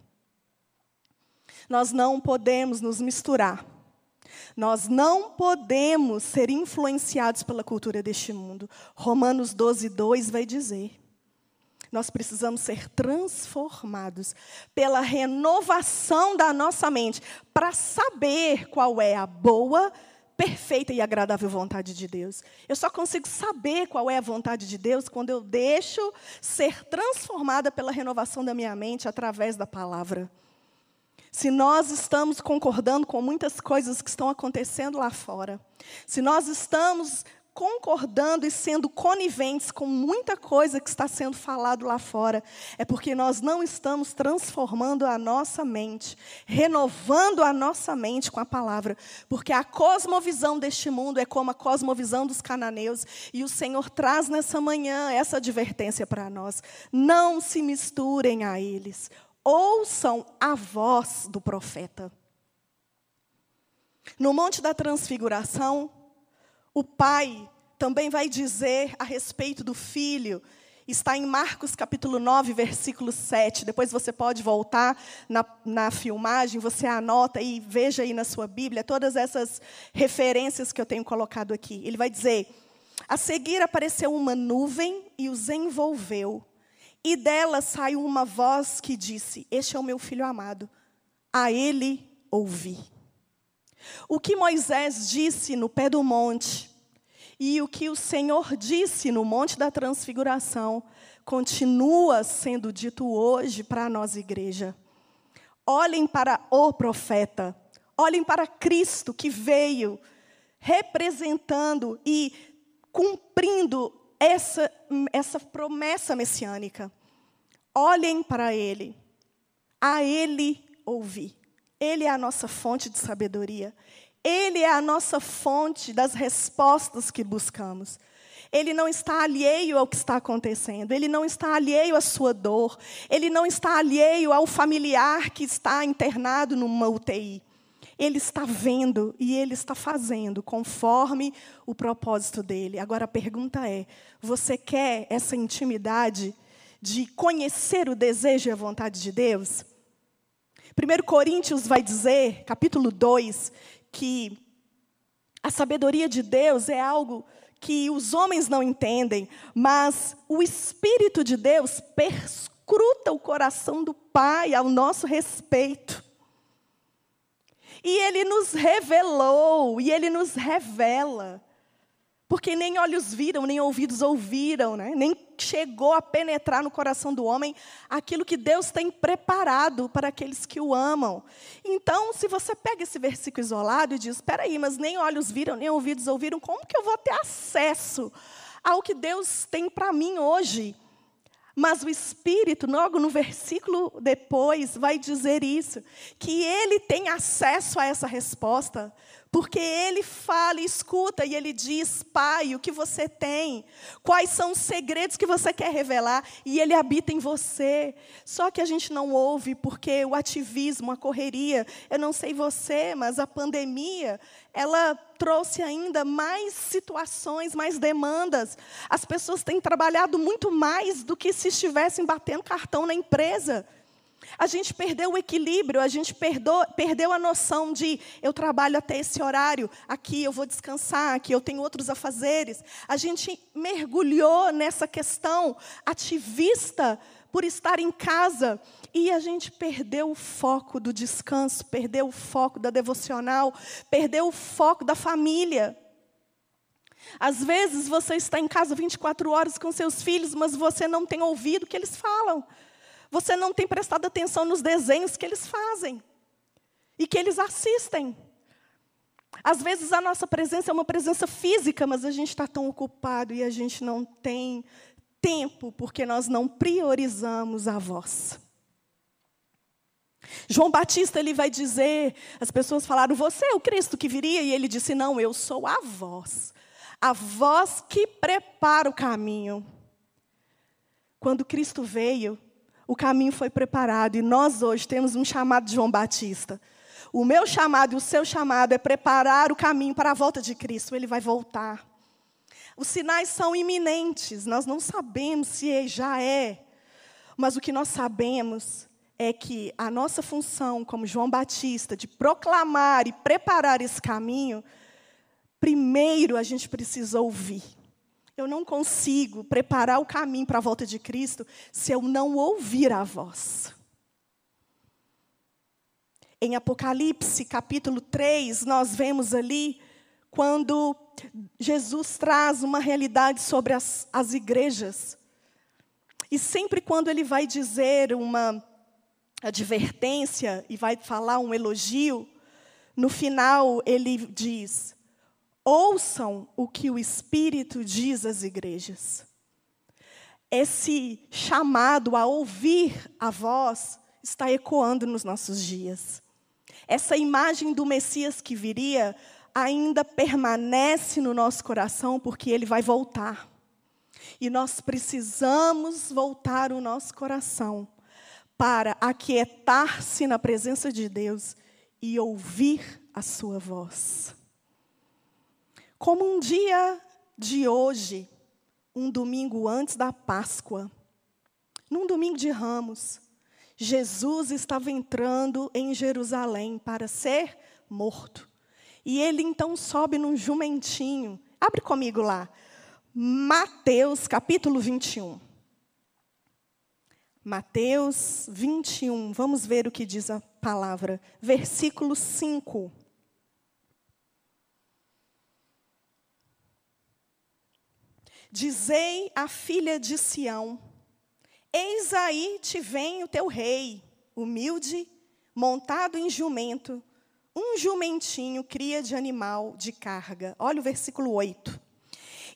Nós 1.69 1.93
não 1.93 2.21
podemos 2.21 2.81
nos 2.81 3.01
misturar. 3.01 3.65
Nós 4.57 4.89
não 4.89 5.31
podemos 5.31 6.25
ser 6.25 6.51
influenciados 6.51 7.45
pela 7.45 7.63
cultura 7.63 8.03
deste 8.03 8.33
mundo. 8.33 8.69
Romanos 8.97 9.55
12, 9.55 9.89
2 9.89 10.31
vai 10.31 10.45
dizer 10.45 11.02
nós 11.93 12.09
precisamos 12.09 12.63
ser 12.63 12.89
transformados 12.89 14.35
pela 14.75 15.01
renovação 15.01 16.35
da 16.37 16.51
nossa 16.51 16.91
mente, 16.91 17.21
para 17.53 17.71
saber 17.71 18.67
qual 18.71 18.99
é 18.99 19.15
a 19.15 19.27
boa, 19.27 19.93
perfeita 20.35 20.93
e 20.95 21.03
agradável 21.03 21.51
vontade 21.51 21.93
de 21.93 22.09
Deus. 22.09 22.43
Eu 22.67 22.75
só 22.75 22.89
consigo 22.89 23.29
saber 23.29 23.87
qual 23.87 24.11
é 24.11 24.17
a 24.17 24.23
vontade 24.23 24.67
de 24.67 24.79
Deus 24.79 25.07
quando 25.07 25.29
eu 25.29 25.43
deixo 25.43 26.01
ser 26.41 26.83
transformada 26.87 27.71
pela 27.71 27.93
renovação 27.93 28.43
da 28.43 28.55
minha 28.55 28.75
mente 28.75 29.07
através 29.07 29.55
da 29.55 29.67
palavra. 29.67 30.31
Se 31.31 31.51
nós 31.51 31.91
estamos 31.91 32.41
concordando 32.41 33.07
com 33.07 33.23
muitas 33.23 33.61
coisas 33.61 34.03
que 34.03 34.11
estão 34.11 34.29
acontecendo 34.29 34.99
lá 34.99 35.11
fora, 35.11 35.61
se 36.07 36.21
nós 36.21 36.49
estamos 36.49 37.25
concordando 37.55 38.47
e 38.47 38.51
sendo 38.51 38.89
coniventes 38.89 39.71
com 39.71 39.87
muita 39.87 40.37
coisa 40.37 40.81
que 40.81 40.89
está 40.89 41.07
sendo 41.07 41.37
falado 41.37 41.87
lá 41.87 41.99
fora, 41.99 42.43
é 42.79 42.85
porque 42.85 43.15
nós 43.15 43.41
não 43.41 43.63
estamos 43.63 44.15
transformando 44.15 45.05
a 45.05 45.19
nossa 45.19 45.65
mente, 45.65 46.17
renovando 46.47 47.43
a 47.43 47.53
nossa 47.53 47.95
mente 47.95 48.31
com 48.31 48.41
a 48.41 48.47
palavra, 48.47 48.97
porque 49.29 49.53
a 49.53 49.63
cosmovisão 49.63 50.59
deste 50.59 50.91
mundo 50.91 51.19
é 51.19 51.27
como 51.27 51.51
a 51.51 51.55
cosmovisão 51.55 52.27
dos 52.27 52.41
cananeus, 52.41 53.05
e 53.33 53.45
o 53.45 53.49
Senhor 53.49 53.91
traz 53.91 54.29
nessa 54.29 54.61
manhã 54.61 55.11
essa 55.11 55.37
advertência 55.37 56.07
para 56.07 56.31
nós: 56.31 56.63
não 56.91 57.41
se 57.41 57.61
misturem 57.61 58.45
a 58.45 58.59
eles, 58.59 59.11
ouçam 59.45 60.25
a 60.41 60.55
voz 60.55 61.27
do 61.29 61.41
profeta. 61.41 62.11
No 64.19 64.33
Monte 64.33 64.61
da 64.61 64.75
Transfiguração, 64.75 65.91
o 66.75 66.83
Pai 66.83 67.49
também 67.79 68.09
vai 68.09 68.29
dizer 68.29 68.95
a 68.99 69.05
respeito 69.05 69.63
do 69.63 69.75
Filho 69.75 70.43
está 70.87 71.17
em 71.17 71.25
Marcos 71.25 71.77
capítulo 71.77 72.19
9, 72.19 72.53
versículo 72.53 73.13
7. 73.13 73.65
Depois 73.65 73.93
você 73.93 74.13
pode 74.13 74.43
voltar 74.43 75.01
na, 75.29 75.45
na 75.65 75.91
filmagem, 75.91 76.61
você 76.61 76.87
anota 76.87 77.41
e 77.41 77.61
veja 77.61 78.03
aí 78.03 78.13
na 78.13 78.25
sua 78.25 78.47
Bíblia 78.47 78.85
todas 78.85 79.17
essas 79.17 79.61
referências 79.93 80.73
que 80.73 80.81
eu 80.81 80.87
tenho 80.87 81.05
colocado 81.05 81.53
aqui. 81.53 81.83
Ele 81.85 81.97
vai 81.97 82.11
dizer: 82.11 82.47
A 83.09 83.17
seguir 83.17 83.63
apareceu 83.63 84.15
uma 84.15 84.35
nuvem 84.35 85.05
e 85.19 85.29
os 85.29 85.49
envolveu, 85.49 86.45
e 87.05 87.17
dela 87.17 87.61
saiu 87.61 88.05
uma 88.05 88.25
voz 88.25 88.81
que 88.81 88.97
disse: 88.97 89.47
Este 89.51 89.77
é 89.77 89.81
o 89.81 89.85
meu 89.85 89.99
filho 89.99 90.25
amado, 90.25 90.69
a 91.33 91.51
ele 91.51 92.07
ouvi. 92.31 92.92
O 94.09 94.21
que 94.21 94.37
Moisés 94.37 95.09
disse 95.09 95.57
no 95.57 95.69
pé 95.69 95.89
do 95.89 96.03
monte, 96.03 96.73
e 97.45 97.61
o 97.61 97.67
que 97.67 97.91
o 97.91 97.97
Senhor 97.97 98.57
disse 98.57 99.11
no 99.11 99.25
Monte 99.25 99.59
da 99.59 99.69
Transfiguração 99.69 100.81
continua 101.25 102.23
sendo 102.23 102.73
dito 102.73 103.05
hoje 103.05 103.65
para 103.65 103.89
nossa 103.89 104.21
igreja. 104.21 104.77
Olhem 105.67 106.07
para 106.07 106.41
o 106.51 106.73
profeta, 106.73 107.53
olhem 107.97 108.23
para 108.23 108.47
Cristo 108.47 109.13
que 109.13 109.29
veio 109.29 109.99
representando 110.61 111.99
e 112.07 112.33
cumprindo 112.93 113.93
essa, 114.21 114.71
essa 115.13 115.41
promessa 115.41 116.15
messiânica. 116.15 116.93
Olhem 117.75 118.23
para 118.23 118.55
Ele, 118.55 118.97
a 119.81 120.01
Ele 120.05 120.65
ouvir. 120.87 121.42
Ele 121.83 122.05
é 122.05 122.11
a 122.11 122.17
nossa 122.17 122.47
fonte 122.47 122.89
de 122.89 122.97
sabedoria. 122.97 123.75
Ele 124.23 124.61
é 124.61 124.73
a 124.73 124.81
nossa 124.81 125.19
fonte 125.19 125.93
das 125.93 126.15
respostas 126.15 127.11
que 127.11 127.25
buscamos. 127.25 127.99
Ele 128.53 128.73
não 128.73 128.87
está 128.87 129.25
alheio 129.25 129.77
ao 129.77 129.85
que 129.85 129.97
está 129.97 130.17
acontecendo, 130.17 130.93
ele 130.93 131.09
não 131.09 131.25
está 131.25 131.57
alheio 131.57 131.97
à 131.97 132.01
sua 132.01 132.33
dor, 132.33 132.79
ele 133.11 133.29
não 133.29 133.45
está 133.45 133.79
alheio 133.79 134.33
ao 134.33 134.47
familiar 134.47 135.31
que 135.31 135.43
está 135.43 135.85
internado 135.85 136.55
numa 136.55 136.89
UTI. 136.89 137.43
Ele 137.99 138.19
está 138.19 138.45
vendo 138.45 139.13
e 139.19 139.35
ele 139.37 139.55
está 139.55 139.75
fazendo 139.75 140.41
conforme 140.41 141.35
o 141.67 141.75
propósito 141.75 142.45
dele. 142.45 142.79
Agora 142.79 143.07
a 143.07 143.09
pergunta 143.09 143.69
é: 143.69 143.87
você 144.21 144.57
quer 144.57 145.09
essa 145.11 145.35
intimidade 145.35 146.33
de 146.81 147.07
conhecer 147.07 147.89
o 147.89 147.97
desejo 147.97 148.51
e 148.51 148.53
a 148.53 148.57
vontade 148.57 149.01
de 149.03 149.11
Deus? 149.11 149.65
1 150.77 151.05
Coríntios 151.05 151.67
vai 151.67 151.83
dizer, 151.83 152.45
capítulo 152.45 152.91
2, 152.91 153.53
que 153.91 154.39
a 155.43 155.51
sabedoria 155.51 156.09
de 156.09 156.23
Deus 156.23 156.69
é 156.69 156.81
algo 156.81 157.25
que 157.61 157.91
os 157.91 158.15
homens 158.15 158.49
não 158.49 158.63
entendem, 158.63 159.29
mas 159.55 160.17
o 160.29 160.43
Espírito 160.43 161.23
de 161.23 161.37
Deus 161.37 161.81
perscruta 161.95 163.13
o 163.13 163.19
coração 163.19 163.85
do 163.85 163.93
Pai 163.93 164.55
ao 164.55 164.69
nosso 164.69 165.07
respeito. 165.07 166.03
E 167.85 167.99
Ele 168.07 168.25
nos 168.25 168.53
revelou, 168.53 169.81
e 169.81 169.91
Ele 169.91 170.09
nos 170.09 170.35
revela 170.35 171.43
porque 172.33 172.57
nem 172.57 172.79
olhos 172.79 173.13
viram, 173.13 173.45
nem 173.45 173.61
ouvidos 173.61 174.01
ouviram, 174.01 174.75
né? 174.75 174.95
nem 174.97 175.15
chegou 175.37 175.93
a 175.93 176.01
penetrar 176.01 176.63
no 176.63 176.71
coração 176.71 177.13
do 177.13 177.27
homem 177.27 177.55
aquilo 177.91 178.25
que 178.25 178.39
Deus 178.39 178.71
tem 178.71 178.91
preparado 178.91 179.87
para 179.87 180.09
aqueles 180.09 180.47
que 180.47 180.59
o 180.59 180.75
amam. 180.75 181.23
Então, 181.63 182.11
se 182.15 182.27
você 182.29 182.55
pega 182.55 182.85
esse 182.85 182.99
versículo 182.99 183.45
isolado 183.45 183.95
e 183.95 183.99
diz: 183.99 184.17
espera 184.17 184.45
aí, 184.45 184.59
mas 184.59 184.79
nem 184.79 184.97
olhos 184.97 185.31
viram, 185.31 185.57
nem 185.57 185.69
ouvidos 185.69 186.07
ouviram, 186.07 186.41
como 186.41 186.67
que 186.67 186.75
eu 186.75 186.83
vou 186.83 186.97
ter 186.97 187.13
acesso 187.13 188.11
ao 188.65 188.81
que 188.81 188.95
Deus 188.95 189.47
tem 189.51 189.69
para 189.69 189.93
mim 189.93 190.19
hoje? 190.19 190.75
Mas 191.55 191.83
o 191.83 191.89
Espírito, 191.91 192.67
logo 192.67 192.99
no 192.99 193.11
versículo 193.11 193.93
depois, 194.01 194.75
vai 194.75 194.99
dizer 194.99 195.45
isso: 195.45 195.83
que 196.19 196.43
ele 196.43 196.81
tem 196.81 197.11
acesso 197.11 197.79
a 197.79 197.85
essa 197.85 198.07
resposta, 198.07 198.91
porque 199.33 199.59
ele 199.59 200.03
fala, 200.03 200.61
escuta 200.61 201.25
e 201.25 201.35
ele 201.35 201.55
diz: 201.55 202.03
Pai, 202.03 202.55
o 202.55 202.59
que 202.59 202.71
você 202.71 203.09
tem? 203.09 203.65
Quais 204.03 204.29
são 204.29 204.53
os 204.53 204.59
segredos 204.59 205.17
que 205.17 205.25
você 205.25 205.55
quer 205.55 205.73
revelar? 205.73 206.23
E 206.45 206.61
ele 206.61 206.75
habita 206.75 207.15
em 207.15 207.19
você. 207.19 207.95
Só 208.27 208.51
que 208.51 208.61
a 208.61 208.67
gente 208.67 208.93
não 208.93 209.11
ouve 209.11 209.55
porque 209.55 210.05
o 210.05 210.15
ativismo, 210.15 210.93
a 210.93 210.99
correria, 210.99 211.67
eu 211.89 211.99
não 211.99 212.13
sei 212.13 212.35
você, 212.35 212.95
mas 212.95 213.19
a 213.19 213.27
pandemia, 213.27 214.21
ela 214.53 214.95
trouxe 215.17 215.63
ainda 215.63 216.05
mais 216.05 216.53
situações, 216.53 217.55
mais 217.55 217.79
demandas. 217.79 218.59
As 218.91 219.07
pessoas 219.07 219.43
têm 219.43 219.63
trabalhado 219.63 220.19
muito 220.19 220.51
mais 220.51 221.03
do 221.03 221.17
que 221.17 221.33
se 221.33 221.49
estivessem 221.49 222.05
batendo 222.05 222.43
cartão 222.43 222.85
na 222.85 222.93
empresa. 222.93 223.65
A 224.39 224.47
gente 224.47 224.73
perdeu 224.73 225.13
o 225.13 225.19
equilíbrio, 225.19 225.81
a 225.81 225.89
gente 225.89 226.15
perdeu, 226.15 226.65
perdeu 226.77 227.13
a 227.13 227.19
noção 227.19 227.73
de 227.73 228.01
eu 228.21 228.33
trabalho 228.33 228.79
até 228.79 228.99
esse 228.99 229.23
horário, 229.23 229.71
aqui 229.87 230.23
eu 230.23 230.33
vou 230.33 230.47
descansar, 230.47 231.15
aqui 231.15 231.33
eu 231.33 231.41
tenho 231.41 231.61
outros 231.61 231.91
afazeres. 231.91 232.63
A 232.89 232.97
gente 232.97 233.39
mergulhou 233.55 234.53
nessa 234.53 234.87
questão 234.87 235.57
ativista 235.85 236.99
por 237.31 237.45
estar 237.45 237.79
em 237.79 237.91
casa 237.91 238.61
e 238.93 239.11
a 239.11 239.19
gente 239.19 239.51
perdeu 239.51 240.11
o 240.11 240.15
foco 240.15 240.79
do 240.79 240.93
descanso, 240.93 241.65
perdeu 241.65 242.09
o 242.09 242.13
foco 242.13 242.59
da 242.59 242.71
devocional, 242.71 243.55
perdeu 243.91 244.29
o 244.29 244.33
foco 244.33 244.85
da 244.85 244.95
família. 244.95 245.77
Às 247.19 247.43
vezes 247.43 247.89
você 247.89 248.17
está 248.17 248.39
em 248.39 248.47
casa 248.47 248.75
24 248.75 249.31
horas 249.31 249.59
com 249.59 249.73
seus 249.73 250.03
filhos, 250.03 250.35
mas 250.35 250.55
você 250.55 250.87
não 250.87 251.07
tem 251.07 251.23
ouvido 251.23 251.65
o 251.65 251.67
que 251.67 251.77
eles 251.77 251.97
falam. 251.97 252.45
Você 253.13 253.37
não 253.37 253.53
tem 253.53 253.69
prestado 253.69 254.07
atenção 254.07 254.47
nos 254.47 254.63
desenhos 254.63 255.19
que 255.19 255.27
eles 255.27 255.47
fazem 255.47 256.03
e 256.99 257.07
que 257.07 257.19
eles 257.19 257.39
assistem. 257.39 258.17
Às 259.45 259.63
vezes 259.63 259.93
a 259.93 260.01
nossa 260.01 260.27
presença 260.27 260.71
é 260.71 260.73
uma 260.73 260.85
presença 260.85 261.27
física, 261.27 261.87
mas 261.87 262.07
a 262.07 262.11
gente 262.11 262.31
está 262.31 262.49
tão 262.49 262.67
ocupado 262.67 263.35
e 263.35 263.45
a 263.45 263.51
gente 263.51 263.85
não 263.85 264.03
tem 264.03 264.65
tempo 265.21 265.71
porque 265.71 266.07
nós 266.07 266.27
não 266.27 266.49
priorizamos 266.49 267.69
a 267.69 267.79
voz. 267.79 268.41
João 270.49 270.71
Batista 270.71 271.21
ele 271.21 271.35
vai 271.35 271.51
dizer, 271.51 272.15
as 272.41 272.51
pessoas 272.51 272.87
falaram: 272.87 273.15
"Você 273.15 273.45
é 273.45 273.53
o 273.53 273.61
Cristo 273.61 273.99
que 273.99 274.09
viria?" 274.09 274.41
E 274.41 274.53
ele 274.53 274.69
disse: 274.69 274.95
"Não, 274.95 275.21
eu 275.21 275.35
sou 275.35 275.67
a 275.67 275.81
voz. 275.83 276.55
A 276.99 277.13
voz 277.13 277.85
que 277.87 278.07
prepara 278.07 278.89
o 278.89 278.95
caminho." 278.95 279.67
Quando 281.21 281.45
Cristo 281.45 281.83
veio, 281.83 282.39
o 282.93 282.95
caminho 282.95 283.33
foi 283.33 283.49
preparado 283.49 284.17
e 284.17 284.23
nós 284.23 284.63
hoje 284.63 284.87
temos 284.87 285.17
um 285.17 285.25
chamado 285.25 285.65
de 285.65 285.75
João 285.75 285.91
Batista. 285.91 286.61
O 287.11 287.25
meu 287.25 287.47
chamado 287.47 287.95
e 287.95 287.97
o 287.97 288.01
seu 288.01 288.23
chamado 288.23 288.75
é 288.75 288.77
preparar 288.77 289.51
o 289.51 289.57
caminho 289.57 289.95
para 289.95 290.11
a 290.11 290.15
volta 290.15 290.43
de 290.43 290.55
Cristo. 290.55 290.95
Ele 290.95 291.07
vai 291.07 291.19
voltar. 291.19 291.89
Os 292.77 292.87
sinais 292.87 293.31
são 293.31 293.57
iminentes, 293.57 294.45
nós 294.45 294.67
não 294.67 294.79
sabemos 294.79 295.49
se 295.49 295.89
já 295.89 296.21
é, 296.21 296.67
mas 297.35 297.57
o 297.57 297.63
que 297.63 297.73
nós 297.73 297.89
sabemos 297.89 298.87
é 299.19 299.33
que 299.33 299.73
a 299.79 299.91
nossa 299.91 300.21
função 300.21 300.85
como 300.85 301.07
João 301.07 301.31
Batista 301.31 301.97
de 301.97 302.07
proclamar 302.07 303.09
e 303.09 303.13
preparar 303.13 303.81
esse 303.81 304.03
caminho, 304.03 304.63
primeiro 305.59 306.37
a 306.37 306.43
gente 306.43 306.69
precisa 306.69 307.23
ouvir. 307.23 307.63
Eu 308.43 308.49
não 308.49 308.65
consigo 308.65 309.45
preparar 309.45 310.01
o 310.01 310.05
caminho 310.05 310.45
para 310.45 310.59
a 310.59 310.61
volta 310.61 310.85
de 310.85 310.99
Cristo 310.99 311.47
se 311.71 311.93
eu 311.93 312.03
não 312.03 312.35
ouvir 312.35 312.93
a 312.93 313.05
voz. 313.05 313.73
Em 316.41 316.57
Apocalipse, 316.57 317.45
capítulo 317.45 318.01
3, 318.01 318.65
nós 318.65 318.97
vemos 318.97 319.33
ali 319.33 319.81
quando 320.29 320.97
Jesus 321.57 322.19
traz 322.19 322.65
uma 322.65 322.81
realidade 322.81 323.41
sobre 323.41 323.75
as, 323.75 324.09
as 324.13 324.35
igrejas. 324.35 325.17
E 326.29 326.37
sempre 326.37 326.81
quando 326.81 327.07
ele 327.07 327.23
vai 327.23 327.47
dizer 327.47 328.13
uma 328.13 328.61
advertência 329.41 330.67
e 330.69 330.77
vai 330.77 330.97
falar 330.97 331.39
um 331.39 331.55
elogio, 331.55 332.29
no 332.97 333.09
final 333.09 333.81
ele 333.87 334.19
diz: 334.19 334.97
Ouçam 335.65 336.49
o 336.57 336.67
que 336.67 336.91
o 336.91 336.99
Espírito 336.99 337.85
diz 337.85 338.27
às 338.27 338.43
igrejas. 338.43 339.25
Esse 340.51 341.27
chamado 341.31 342.17
a 342.17 342.27
ouvir 342.27 343.11
a 343.19 343.31
voz 343.31 343.99
está 344.23 344.51
ecoando 344.51 345.07
nos 345.07 345.25
nossos 345.25 345.63
dias. 345.63 346.23
Essa 346.87 347.17
imagem 347.17 347.73
do 347.73 347.87
Messias 347.87 348.41
que 348.41 348.55
viria 348.55 349.17
ainda 349.55 350.05
permanece 350.05 351.21
no 351.21 351.33
nosso 351.33 351.63
coração 351.65 352.19
porque 352.19 352.51
ele 352.51 352.67
vai 352.67 352.83
voltar. 352.83 353.49
E 354.41 354.51
nós 354.51 354.81
precisamos 354.81 356.11
voltar 356.11 356.73
o 356.73 356.81
nosso 356.81 357.15
coração 357.15 357.89
para 358.57 358.97
aquietar-se 359.01 360.27
na 360.27 360.39
presença 360.39 360.93
de 360.93 361.09
Deus 361.09 361.57
e 362.01 362.19
ouvir 362.19 363.01
a 363.15 363.23
sua 363.23 363.59
voz. 363.59 364.42
Como 366.03 366.25
um 366.25 366.41
dia 366.41 367.01
de 367.39 367.69
hoje, 367.69 368.29
um 368.93 369.09
domingo 369.09 369.69
antes 369.69 369.95
da 369.95 370.13
Páscoa, 370.13 370.91
num 371.89 372.09
domingo 372.09 372.37
de 372.37 372.51
ramos, 372.51 373.21
Jesus 373.77 374.51
estava 374.51 374.91
entrando 374.91 375.71
em 375.73 375.95
Jerusalém 375.95 376.77
para 376.77 377.07
ser 377.07 377.57
morto. 377.89 378.51
E 379.05 379.21
ele 379.21 379.45
então 379.45 379.77
sobe 379.77 380.19
num 380.19 380.37
jumentinho. 380.37 381.39
Abre 381.61 381.81
comigo 381.81 382.21
lá. 382.21 382.49
Mateus 383.15 384.27
capítulo 384.27 384.81
21. 384.81 385.39
Mateus 387.45 388.49
21, 388.51 389.33
vamos 389.33 389.65
ver 389.65 389.87
o 389.87 389.93
que 389.93 390.05
diz 390.05 390.31
a 390.31 390.41
palavra. 390.61 391.21
Versículo 391.41 392.17
5. 392.17 392.91
Dizei 398.55 399.33
à 399.35 399.49
filha 399.49 399.99
de 399.99 400.19
Sião: 400.19 400.79
Eis 401.73 402.13
aí 402.13 402.59
te 402.61 402.81
vem 402.81 403.25
o 403.25 403.29
teu 403.29 403.47
rei, 403.47 404.05
humilde, 404.37 405.09
montado 405.55 406.19
em 406.19 406.29
jumento, 406.29 407.03
um 407.57 407.79
jumentinho 407.79 408.63
cria 408.63 409.03
de 409.03 409.17
animal 409.17 409.75
de 409.79 409.91
carga. 409.91 410.55
Olha 410.59 410.81
o 410.81 410.83
versículo 410.83 411.33
8. 411.33 411.81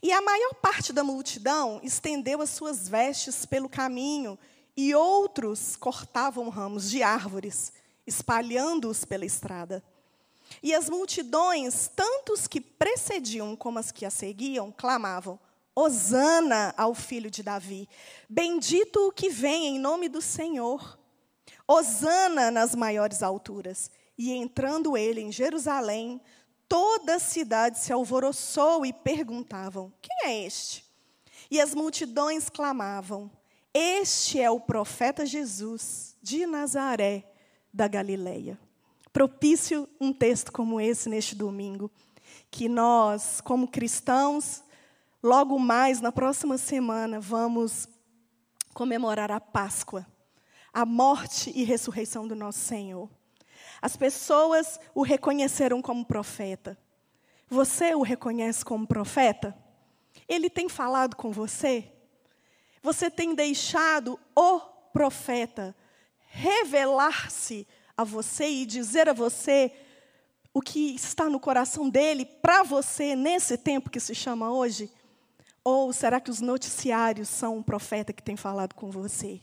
E 0.02 0.12
a 0.12 0.20
maior 0.20 0.52
parte 0.56 0.92
da 0.92 1.02
multidão 1.02 1.80
estendeu 1.82 2.42
as 2.42 2.50
suas 2.50 2.86
vestes 2.86 3.46
pelo 3.46 3.66
caminho 3.66 4.38
e 4.76 4.94
outros 4.94 5.76
cortavam 5.76 6.50
ramos 6.50 6.90
de 6.90 7.02
árvores, 7.02 7.72
espalhando-os 8.06 9.06
pela 9.06 9.24
estrada. 9.24 9.82
E 10.62 10.74
as 10.74 10.90
multidões, 10.90 11.90
tanto 11.96 12.34
os 12.34 12.46
que 12.46 12.60
precediam 12.60 13.56
como 13.56 13.78
as 13.78 13.90
que 13.90 14.04
a 14.04 14.10
seguiam, 14.10 14.70
clamavam: 14.70 15.40
Hosana 15.76 16.74
ao 16.76 16.94
filho 16.94 17.30
de 17.30 17.42
Davi. 17.42 17.88
Bendito 18.28 19.08
o 19.08 19.12
que 19.12 19.28
vem 19.28 19.66
em 19.66 19.78
nome 19.78 20.08
do 20.08 20.22
Senhor. 20.22 20.98
Hosana 21.68 22.50
nas 22.50 22.74
maiores 22.74 23.22
alturas. 23.22 23.90
E 24.16 24.32
entrando 24.32 24.96
ele 24.96 25.20
em 25.20 25.30
Jerusalém, 25.30 26.20
toda 26.66 27.16
a 27.16 27.20
cidade 27.20 27.78
se 27.78 27.92
alvoroçou 27.92 28.86
e 28.86 28.92
perguntavam: 28.92 29.92
Quem 30.00 30.30
é 30.30 30.46
este? 30.46 30.84
E 31.50 31.60
as 31.60 31.74
multidões 31.74 32.48
clamavam: 32.48 33.30
este 33.78 34.40
é 34.40 34.50
o 34.50 34.58
profeta 34.58 35.26
Jesus 35.26 36.16
de 36.22 36.46
Nazaré 36.46 37.30
da 37.70 37.86
Galileia. 37.86 38.58
Propício 39.12 39.86
um 40.00 40.14
texto 40.14 40.50
como 40.50 40.80
esse 40.80 41.10
neste 41.10 41.34
domingo, 41.34 41.90
que 42.50 42.70
nós, 42.70 43.42
como 43.42 43.68
cristãos, 43.68 44.62
logo 45.26 45.58
mais 45.58 46.00
na 46.00 46.12
próxima 46.12 46.56
semana 46.56 47.18
vamos 47.18 47.88
comemorar 48.72 49.32
a 49.32 49.40
Páscoa, 49.40 50.06
a 50.72 50.86
morte 50.86 51.50
e 51.52 51.64
ressurreição 51.64 52.28
do 52.28 52.36
nosso 52.36 52.60
Senhor. 52.60 53.10
As 53.82 53.96
pessoas 53.96 54.78
o 54.94 55.02
reconheceram 55.02 55.82
como 55.82 56.04
profeta. 56.04 56.78
Você 57.48 57.92
o 57.92 58.02
reconhece 58.02 58.64
como 58.64 58.86
profeta? 58.86 59.56
Ele 60.28 60.48
tem 60.48 60.68
falado 60.68 61.16
com 61.16 61.32
você? 61.32 61.92
Você 62.80 63.10
tem 63.10 63.34
deixado 63.34 64.20
o 64.32 64.60
profeta 64.92 65.74
revelar-se 66.28 67.66
a 67.96 68.04
você 68.04 68.48
e 68.48 68.64
dizer 68.64 69.08
a 69.08 69.12
você 69.12 69.72
o 70.54 70.60
que 70.60 70.94
está 70.94 71.28
no 71.28 71.40
coração 71.40 71.90
dele 71.90 72.24
para 72.24 72.62
você 72.62 73.16
nesse 73.16 73.58
tempo 73.58 73.90
que 73.90 73.98
se 73.98 74.14
chama 74.14 74.52
hoje? 74.52 74.88
Ou 75.68 75.92
será 75.92 76.20
que 76.20 76.30
os 76.30 76.40
noticiários 76.40 77.28
são 77.28 77.56
um 77.56 77.62
profeta 77.62 78.12
que 78.12 78.22
tem 78.22 78.36
falado 78.36 78.72
com 78.72 78.88
você? 78.88 79.40